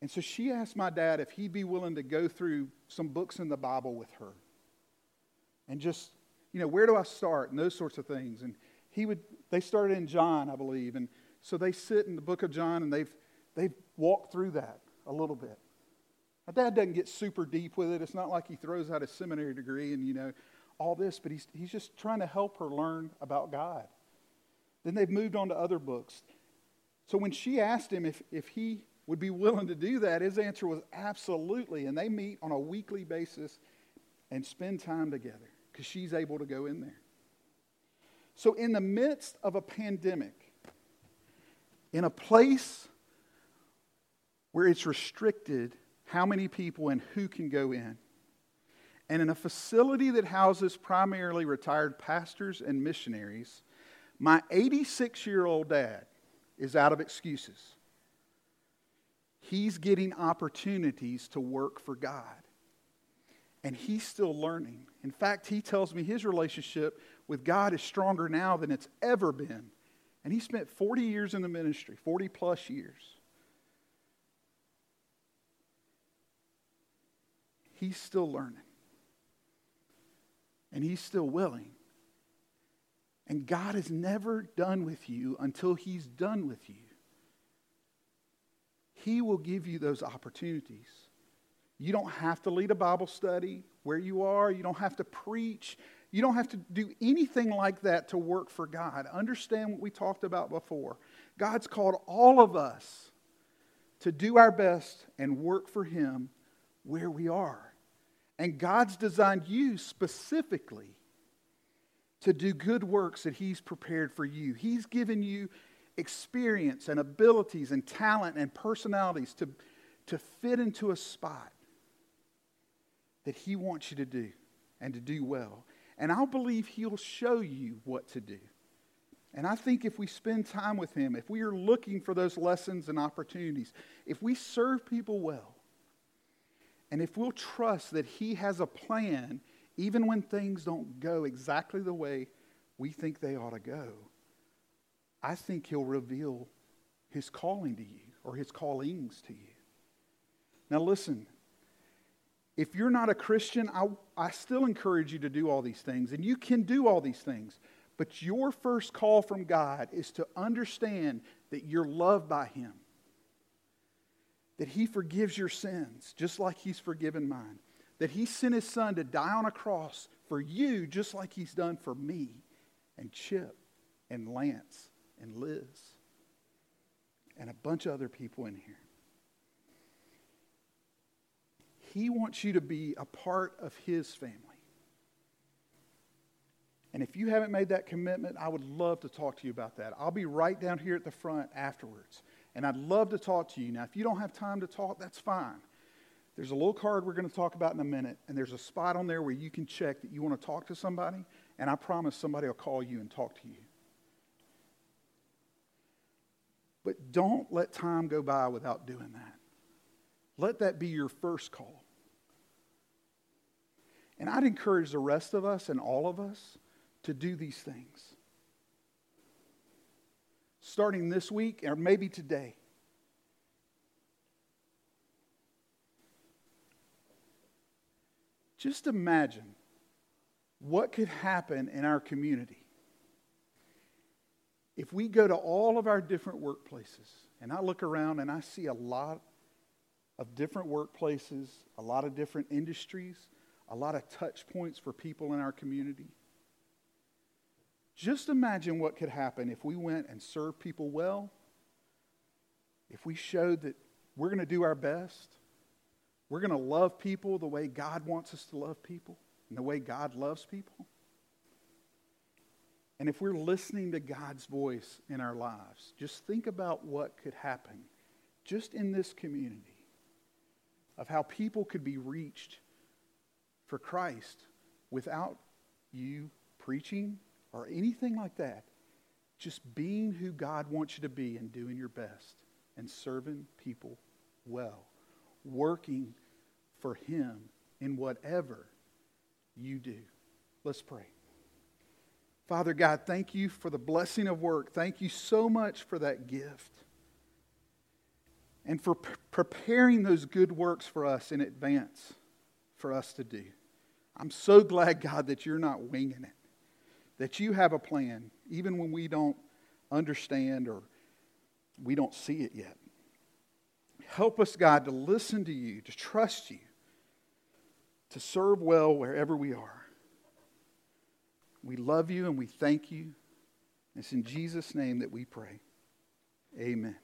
And 0.01 0.09
so 0.09 0.21
she 0.21 0.51
asked 0.51 0.75
my 0.75 0.89
dad 0.89 1.19
if 1.19 1.31
he'd 1.31 1.53
be 1.53 1.63
willing 1.63 1.95
to 1.95 2.03
go 2.03 2.27
through 2.27 2.69
some 2.87 3.07
books 3.09 3.39
in 3.39 3.49
the 3.49 3.57
Bible 3.57 3.95
with 3.95 4.11
her. 4.19 4.33
And 5.67 5.79
just, 5.79 6.11
you 6.53 6.59
know, 6.59 6.67
where 6.67 6.85
do 6.85 6.95
I 6.95 7.03
start? 7.03 7.51
And 7.51 7.59
those 7.59 7.75
sorts 7.75 7.97
of 7.97 8.07
things. 8.07 8.41
And 8.41 8.55
he 8.89 9.05
would, 9.05 9.19
they 9.49 9.59
started 9.59 9.97
in 9.97 10.07
John, 10.07 10.49
I 10.49 10.55
believe. 10.55 10.95
And 10.95 11.07
so 11.41 11.57
they 11.57 11.71
sit 11.71 12.07
in 12.07 12.15
the 12.15 12.21
book 12.21 12.43
of 12.43 12.51
John 12.51 12.83
and 12.83 12.91
they've, 12.91 13.13
they've 13.55 13.73
walked 13.97 14.31
through 14.31 14.51
that 14.51 14.79
a 15.05 15.13
little 15.13 15.35
bit. 15.35 15.57
My 16.47 16.53
dad 16.53 16.75
doesn't 16.75 16.93
get 16.93 17.07
super 17.07 17.45
deep 17.45 17.77
with 17.77 17.91
it. 17.91 18.01
It's 18.01 18.13
not 18.13 18.29
like 18.29 18.47
he 18.47 18.55
throws 18.55 18.89
out 18.89 19.03
a 19.03 19.07
seminary 19.07 19.53
degree 19.53 19.93
and, 19.93 20.05
you 20.05 20.13
know, 20.13 20.33
all 20.79 20.95
this, 20.95 21.19
but 21.19 21.31
he's, 21.31 21.47
he's 21.53 21.71
just 21.71 21.95
trying 21.97 22.19
to 22.19 22.25
help 22.25 22.57
her 22.57 22.67
learn 22.67 23.11
about 23.21 23.51
God. 23.51 23.85
Then 24.83 24.95
they've 24.95 25.09
moved 25.09 25.35
on 25.35 25.49
to 25.49 25.55
other 25.55 25.77
books. 25.77 26.23
So 27.05 27.17
when 27.17 27.31
she 27.31 27.59
asked 27.59 27.91
him 27.91 28.05
if, 28.05 28.21
if 28.31 28.47
he 28.47 28.83
would 29.05 29.19
be 29.19 29.29
willing 29.29 29.67
to 29.67 29.75
do 29.75 29.99
that, 29.99 30.21
his 30.21 30.37
answer 30.37 30.67
was 30.67 30.81
absolutely. 30.91 31.85
And 31.85 31.97
they 31.97 32.09
meet 32.09 32.39
on 32.41 32.51
a 32.51 32.59
weekly 32.59 33.03
basis 33.03 33.59
and 34.31 34.45
spend 34.45 34.79
time 34.79 35.11
together 35.11 35.51
because 35.71 35.85
she's 35.85 36.13
able 36.13 36.39
to 36.39 36.45
go 36.45 36.65
in 36.65 36.81
there. 36.81 36.99
So, 38.35 38.53
in 38.53 38.71
the 38.71 38.81
midst 38.81 39.37
of 39.43 39.55
a 39.55 39.61
pandemic, 39.61 40.53
in 41.91 42.05
a 42.05 42.09
place 42.09 42.87
where 44.53 44.67
it's 44.67 44.85
restricted 44.85 45.75
how 46.11 46.25
many 46.25 46.49
people 46.49 46.89
and 46.89 47.01
who 47.13 47.29
can 47.29 47.47
go 47.47 47.71
in, 47.71 47.97
and 49.07 49.21
in 49.21 49.29
a 49.29 49.35
facility 49.35 50.09
that 50.11 50.25
houses 50.25 50.75
primarily 50.75 51.45
retired 51.45 51.97
pastors 51.97 52.61
and 52.61 52.83
missionaries, 52.83 53.63
my 54.19 54.41
86 54.51 55.25
year 55.25 55.45
old 55.45 55.69
dad 55.69 56.05
is 56.57 56.75
out 56.75 56.91
of 56.91 56.99
excuses. 56.99 57.57
He's 59.39 59.77
getting 59.77 60.13
opportunities 60.13 61.29
to 61.29 61.39
work 61.39 61.79
for 61.79 61.95
God. 61.95 62.23
And 63.63 63.75
he's 63.75 64.05
still 64.05 64.35
learning. 64.35 64.87
In 65.03 65.11
fact, 65.11 65.47
he 65.47 65.61
tells 65.61 65.95
me 65.95 66.03
his 66.03 66.25
relationship 66.25 66.99
with 67.27 67.45
God 67.45 67.73
is 67.73 67.81
stronger 67.81 68.27
now 68.27 68.57
than 68.57 68.69
it's 68.69 68.89
ever 69.01 69.31
been. 69.31 69.67
And 70.25 70.33
he 70.33 70.39
spent 70.41 70.69
40 70.69 71.03
years 71.03 71.33
in 71.33 71.41
the 71.41 71.47
ministry, 71.47 71.95
40 71.95 72.27
plus 72.27 72.69
years. 72.69 73.20
He's 77.81 77.97
still 77.97 78.31
learning. 78.31 78.61
And 80.71 80.83
he's 80.83 80.99
still 80.99 81.27
willing. 81.27 81.71
And 83.25 83.47
God 83.47 83.73
is 83.73 83.89
never 83.89 84.43
done 84.55 84.85
with 84.85 85.09
you 85.09 85.35
until 85.39 85.73
he's 85.73 86.05
done 86.05 86.47
with 86.47 86.69
you. 86.69 86.75
He 88.93 89.19
will 89.21 89.39
give 89.39 89.65
you 89.65 89.79
those 89.79 90.03
opportunities. 90.03 90.85
You 91.79 91.91
don't 91.91 92.11
have 92.11 92.43
to 92.43 92.51
lead 92.51 92.69
a 92.69 92.75
Bible 92.75 93.07
study 93.07 93.63
where 93.81 93.97
you 93.97 94.21
are, 94.21 94.51
you 94.51 94.61
don't 94.61 94.77
have 94.77 94.95
to 94.97 95.03
preach. 95.03 95.75
You 96.11 96.21
don't 96.21 96.35
have 96.35 96.49
to 96.49 96.57
do 96.57 96.91
anything 97.01 97.49
like 97.49 97.81
that 97.81 98.09
to 98.09 98.17
work 98.19 98.51
for 98.51 98.67
God. 98.67 99.07
Understand 99.11 99.71
what 99.71 99.79
we 99.79 99.89
talked 99.89 100.23
about 100.23 100.51
before. 100.51 100.97
God's 101.39 101.65
called 101.65 101.95
all 102.05 102.41
of 102.41 102.55
us 102.55 103.09
to 104.01 104.11
do 104.11 104.37
our 104.37 104.51
best 104.51 105.05
and 105.17 105.39
work 105.39 105.67
for 105.67 105.83
Him 105.83 106.29
where 106.83 107.09
we 107.09 107.27
are. 107.27 107.70
And 108.41 108.57
God's 108.57 108.97
designed 108.97 109.45
you 109.45 109.77
specifically 109.77 110.97
to 112.21 112.33
do 112.33 112.55
good 112.55 112.83
works 112.83 113.21
that 113.21 113.35
He's 113.35 113.61
prepared 113.61 114.11
for 114.11 114.25
you. 114.25 114.55
He's 114.55 114.87
given 114.87 115.21
you 115.21 115.47
experience 115.95 116.89
and 116.89 116.99
abilities 116.99 117.71
and 117.71 117.85
talent 117.85 118.37
and 118.37 118.51
personalities 118.51 119.35
to, 119.35 119.49
to 120.07 120.17
fit 120.17 120.59
into 120.59 120.89
a 120.89 120.95
spot 120.95 121.51
that 123.25 123.35
He 123.35 123.55
wants 123.55 123.91
you 123.91 123.97
to 123.97 124.07
do 124.07 124.31
and 124.79 124.95
to 124.95 124.99
do 124.99 125.23
well. 125.23 125.63
And 125.99 126.11
I'll 126.11 126.25
believe 126.25 126.65
He'll 126.65 126.97
show 126.97 127.41
you 127.41 127.75
what 127.83 128.07
to 128.13 128.21
do. 128.21 128.39
And 129.35 129.45
I 129.45 129.53
think 129.53 129.85
if 129.85 129.99
we 129.99 130.07
spend 130.07 130.47
time 130.47 130.77
with 130.77 130.95
Him, 130.95 131.15
if 131.15 131.29
we 131.29 131.41
are 131.41 131.53
looking 131.53 132.01
for 132.01 132.15
those 132.15 132.39
lessons 132.39 132.89
and 132.89 132.97
opportunities, 132.97 133.71
if 134.07 134.19
we 134.19 134.33
serve 134.33 134.83
people 134.83 135.19
well, 135.19 135.53
and 136.91 137.01
if 137.01 137.17
we'll 137.17 137.31
trust 137.31 137.91
that 137.91 138.05
He 138.05 138.35
has 138.35 138.59
a 138.59 138.67
plan, 138.67 139.39
even 139.77 140.05
when 140.05 140.21
things 140.21 140.65
don't 140.65 140.99
go 140.99 141.23
exactly 141.23 141.81
the 141.81 141.93
way 141.93 142.27
we 142.77 142.89
think 142.89 143.19
they 143.19 143.35
ought 143.35 143.51
to 143.51 143.59
go, 143.59 143.87
I 145.23 145.35
think 145.35 145.67
He'll 145.67 145.85
reveal 145.85 146.47
His 147.09 147.29
calling 147.29 147.75
to 147.77 147.83
you 147.83 148.01
or 148.23 148.35
His 148.35 148.51
callings 148.51 149.21
to 149.27 149.33
you. 149.33 149.53
Now, 150.69 150.79
listen, 150.79 151.27
if 152.57 152.75
you're 152.75 152.89
not 152.89 153.09
a 153.09 153.15
Christian, 153.15 153.69
I, 153.73 153.87
I 154.17 154.31
still 154.31 154.65
encourage 154.65 155.13
you 155.13 155.19
to 155.19 155.29
do 155.29 155.49
all 155.49 155.61
these 155.61 155.81
things, 155.81 156.11
and 156.11 156.23
you 156.23 156.35
can 156.35 156.63
do 156.63 156.87
all 156.87 157.01
these 157.01 157.19
things. 157.19 157.59
But 157.97 158.21
your 158.21 158.51
first 158.51 158.93
call 158.93 159.21
from 159.21 159.45
God 159.45 159.89
is 159.91 160.11
to 160.13 160.27
understand 160.35 161.21
that 161.51 161.65
you're 161.65 161.85
loved 161.85 162.27
by 162.27 162.47
Him, 162.47 162.73
that 164.61 164.69
He 164.69 164.85
forgives 164.85 165.35
your 165.35 165.49
sins 165.49 166.13
just 166.15 166.39
like 166.39 166.55
He's 166.55 166.77
forgiven 166.77 167.27
mine, 167.27 167.57
that 167.97 168.11
He 168.11 168.27
sent 168.27 168.53
His 168.53 168.63
Son 168.63 168.93
to 168.93 169.03
die 169.03 169.33
on 169.33 169.47
a 169.47 169.51
cross 169.51 170.07
for 170.29 170.39
you 170.39 170.85
just 170.85 171.15
like 171.15 171.33
He's 171.33 171.55
done 171.55 171.77
for 171.77 171.95
me 171.95 172.43
and 172.95 173.11
Chip 173.11 173.57
and 174.11 174.31
Lance 174.31 174.91
and 175.19 175.35
Liz 175.35 175.65
and 177.39 177.49
a 177.49 177.55
bunch 177.55 177.87
of 177.87 177.93
other 177.93 178.07
people 178.07 178.45
in 178.45 178.55
here. 178.55 178.77
He 181.95 182.11
wants 182.11 182.43
you 182.43 182.53
to 182.53 182.61
be 182.61 182.93
a 182.99 183.05
part 183.05 183.53
of 183.59 183.75
His 183.77 184.13
family. 184.13 184.37
And 186.93 187.01
if 187.01 187.15
you 187.15 187.31
haven't 187.31 187.51
made 187.51 187.69
that 187.69 187.87
commitment, 187.87 188.35
I 188.39 188.47
would 188.47 188.63
love 188.63 188.99
to 188.99 189.09
talk 189.09 189.39
to 189.39 189.47
you 189.47 189.51
about 189.51 189.77
that. 189.77 189.93
I'll 189.97 190.11
be 190.11 190.25
right 190.25 190.61
down 190.61 190.77
here 190.77 190.95
at 190.95 191.03
the 191.03 191.09
front 191.09 191.49
afterwards. 191.55 192.21
And 192.55 192.65
I'd 192.65 192.77
love 192.77 193.09
to 193.09 193.17
talk 193.17 193.53
to 193.55 193.61
you. 193.61 193.71
Now, 193.71 193.83
if 193.83 193.95
you 193.95 194.03
don't 194.03 194.19
have 194.19 194.33
time 194.33 194.59
to 194.61 194.67
talk, 194.67 194.99
that's 194.99 195.19
fine. 195.19 195.61
There's 196.35 196.51
a 196.51 196.55
little 196.55 196.73
card 196.73 197.05
we're 197.05 197.13
going 197.13 197.29
to 197.29 197.35
talk 197.35 197.55
about 197.55 197.73
in 197.73 197.79
a 197.79 197.85
minute, 197.85 198.17
and 198.27 198.37
there's 198.37 198.53
a 198.53 198.57
spot 198.57 198.95
on 198.95 199.07
there 199.07 199.21
where 199.21 199.31
you 199.31 199.49
can 199.49 199.65
check 199.65 200.01
that 200.01 200.11
you 200.11 200.21
want 200.21 200.39
to 200.39 200.45
talk 200.45 200.67
to 200.67 200.75
somebody, 200.75 201.25
and 201.59 201.69
I 201.69 201.75
promise 201.75 202.15
somebody 202.15 202.47
will 202.47 202.53
call 202.53 202.81
you 202.81 202.99
and 202.99 203.11
talk 203.11 203.39
to 203.41 203.47
you. 203.47 203.57
But 206.83 207.11
don't 207.11 207.51
let 207.51 207.73
time 207.73 208.07
go 208.07 208.21
by 208.21 208.47
without 208.47 208.87
doing 208.87 209.11
that. 209.13 209.35
Let 210.37 210.59
that 210.59 210.79
be 210.79 210.87
your 210.87 211.09
first 211.09 211.51
call. 211.51 211.83
And 214.17 214.29
I'd 214.29 214.43
encourage 214.43 214.91
the 214.91 214.99
rest 214.99 215.33
of 215.33 215.45
us 215.45 215.69
and 215.69 215.79
all 215.79 216.07
of 216.07 216.19
us 216.19 216.57
to 217.03 217.13
do 217.13 217.35
these 217.35 217.57
things. 217.57 218.10
Starting 220.61 221.09
this 221.09 221.31
week 221.31 221.63
or 221.65 221.75
maybe 221.75 222.07
today. 222.07 222.55
Just 228.57 228.87
imagine 228.87 229.55
what 230.59 230.91
could 230.91 231.07
happen 231.07 231.67
in 231.67 231.83
our 231.83 231.99
community 231.99 232.61
if 234.77 234.93
we 234.93 235.07
go 235.07 235.27
to 235.27 235.35
all 235.35 235.77
of 235.77 235.87
our 235.87 236.01
different 236.01 236.41
workplaces 236.41 237.09
and 237.41 237.51
I 237.51 237.59
look 237.61 237.83
around 237.83 238.19
and 238.19 238.31
I 238.31 238.39
see 238.39 238.67
a 238.67 238.73
lot 238.73 239.21
of 240.17 240.35
different 240.35 240.69
workplaces, 240.69 241.49
a 241.77 241.81
lot 241.81 242.05
of 242.05 242.15
different 242.15 242.47
industries, 242.51 243.17
a 243.69 243.75
lot 243.75 243.95
of 243.95 244.07
touch 244.09 244.45
points 244.47 244.77
for 244.77 244.93
people 244.93 245.33
in 245.33 245.39
our 245.39 245.51
community. 245.51 246.09
Just 248.01 248.29
imagine 248.29 248.79
what 248.79 248.95
could 248.95 249.09
happen 249.09 249.51
if 249.51 249.63
we 249.63 249.75
went 249.75 250.07
and 250.09 250.19
served 250.19 250.59
people 250.59 250.89
well, 250.89 251.31
if 252.89 253.05
we 253.05 253.13
showed 253.13 253.61
that 253.61 253.75
we're 254.15 254.29
going 254.29 254.39
to 254.39 254.45
do 254.47 254.63
our 254.63 254.73
best, 254.73 255.35
we're 256.27 256.39
going 256.39 256.49
to 256.49 256.57
love 256.57 256.97
people 256.97 257.37
the 257.37 257.45
way 257.45 257.67
God 257.67 258.07
wants 258.07 258.33
us 258.33 258.43
to 258.45 258.57
love 258.57 258.81
people, 258.81 259.19
and 259.49 259.57
the 259.57 259.61
way 259.61 259.77
God 259.77 260.15
loves 260.15 260.47
people. 260.49 260.87
And 262.99 263.07
if 263.07 263.21
we're 263.21 263.37
listening 263.37 263.91
to 263.91 263.99
God's 263.99 264.47
voice 264.47 264.99
in 265.07 265.21
our 265.21 265.35
lives, 265.35 265.93
just 265.99 266.25
think 266.25 266.47
about 266.47 266.83
what 266.83 267.17
could 267.21 267.35
happen 267.35 267.81
just 268.43 268.73
in 268.73 268.91
this 268.91 269.13
community 269.13 269.75
of 270.97 271.07
how 271.07 271.21
people 271.21 271.65
could 271.65 271.83
be 271.83 271.99
reached 271.99 272.57
for 273.67 273.77
Christ 273.77 274.45
without 274.89 275.37
you 275.93 276.31
preaching 276.57 277.19
or 277.53 277.67
anything 277.71 278.15
like 278.15 278.35
that. 278.37 278.65
Just 279.37 279.75
being 279.75 280.11
who 280.11 280.31
God 280.31 280.67
wants 280.67 280.97
you 280.97 281.01
to 281.01 281.09
be 281.09 281.37
and 281.37 281.51
doing 281.51 281.77
your 281.77 281.89
best 281.89 282.35
and 282.77 282.89
serving 282.89 283.45
people 283.63 283.97
well, 284.45 284.85
working 285.43 286.13
for 286.79 286.95
Him 286.95 287.49
in 287.79 287.95
whatever 287.95 288.67
you 289.55 289.79
do. 289.79 289.97
Let's 290.63 290.81
pray. 290.81 291.07
Father 292.47 292.73
God, 292.73 293.01
thank 293.05 293.33
you 293.33 293.49
for 293.49 293.69
the 293.69 293.77
blessing 293.77 294.27
of 294.27 294.41
work. 294.41 294.73
Thank 294.73 295.01
you 295.01 295.09
so 295.09 295.49
much 295.49 295.83
for 295.83 295.97
that 295.99 296.27
gift. 296.27 296.71
And 298.65 298.79
for 298.79 298.93
p- 298.93 299.09
preparing 299.31 300.03
those 300.03 300.25
good 300.25 300.51
works 300.51 300.85
for 300.85 301.05
us 301.05 301.31
in 301.31 301.41
advance 301.41 302.13
for 302.77 302.93
us 302.93 303.13
to 303.13 303.23
do. 303.23 303.43
I'm 304.17 304.31
so 304.31 304.61
glad, 304.61 305.01
God, 305.01 305.27
that 305.27 305.45
you're 305.45 305.59
not 305.59 305.81
winging 305.81 306.23
it, 306.23 306.40
that 307.21 307.39
you 307.39 307.53
have 307.53 307.71
a 307.71 307.77
plan, 307.77 308.31
even 308.49 308.79
when 308.79 308.91
we 308.91 309.07
don't 309.07 309.37
understand 309.91 310.67
or 310.67 310.81
we 311.83 311.93
don't 311.93 312.15
see 312.15 312.41
it 312.41 312.49
yet. 312.55 312.75
Help 314.07 314.39
us, 314.39 314.55
God, 314.55 314.85
to 314.85 314.91
listen 314.91 315.45
to 315.45 315.53
you, 315.53 315.81
to 315.81 315.91
trust 315.91 316.49
you, 316.49 316.57
to 318.09 318.19
serve 318.19 318.59
well 318.63 318.95
wherever 318.95 319.37
we 319.37 319.53
are. 319.53 319.85
We 321.63 321.75
love 321.75 322.09
you 322.09 322.25
and 322.25 322.39
we 322.39 322.47
thank 322.47 322.89
you. 322.89 323.11
It's 323.95 324.13
in 324.13 324.23
Jesus' 324.23 324.73
name 324.73 324.97
that 324.99 325.11
we 325.11 325.23
pray. 325.23 325.59
Amen. 326.59 326.95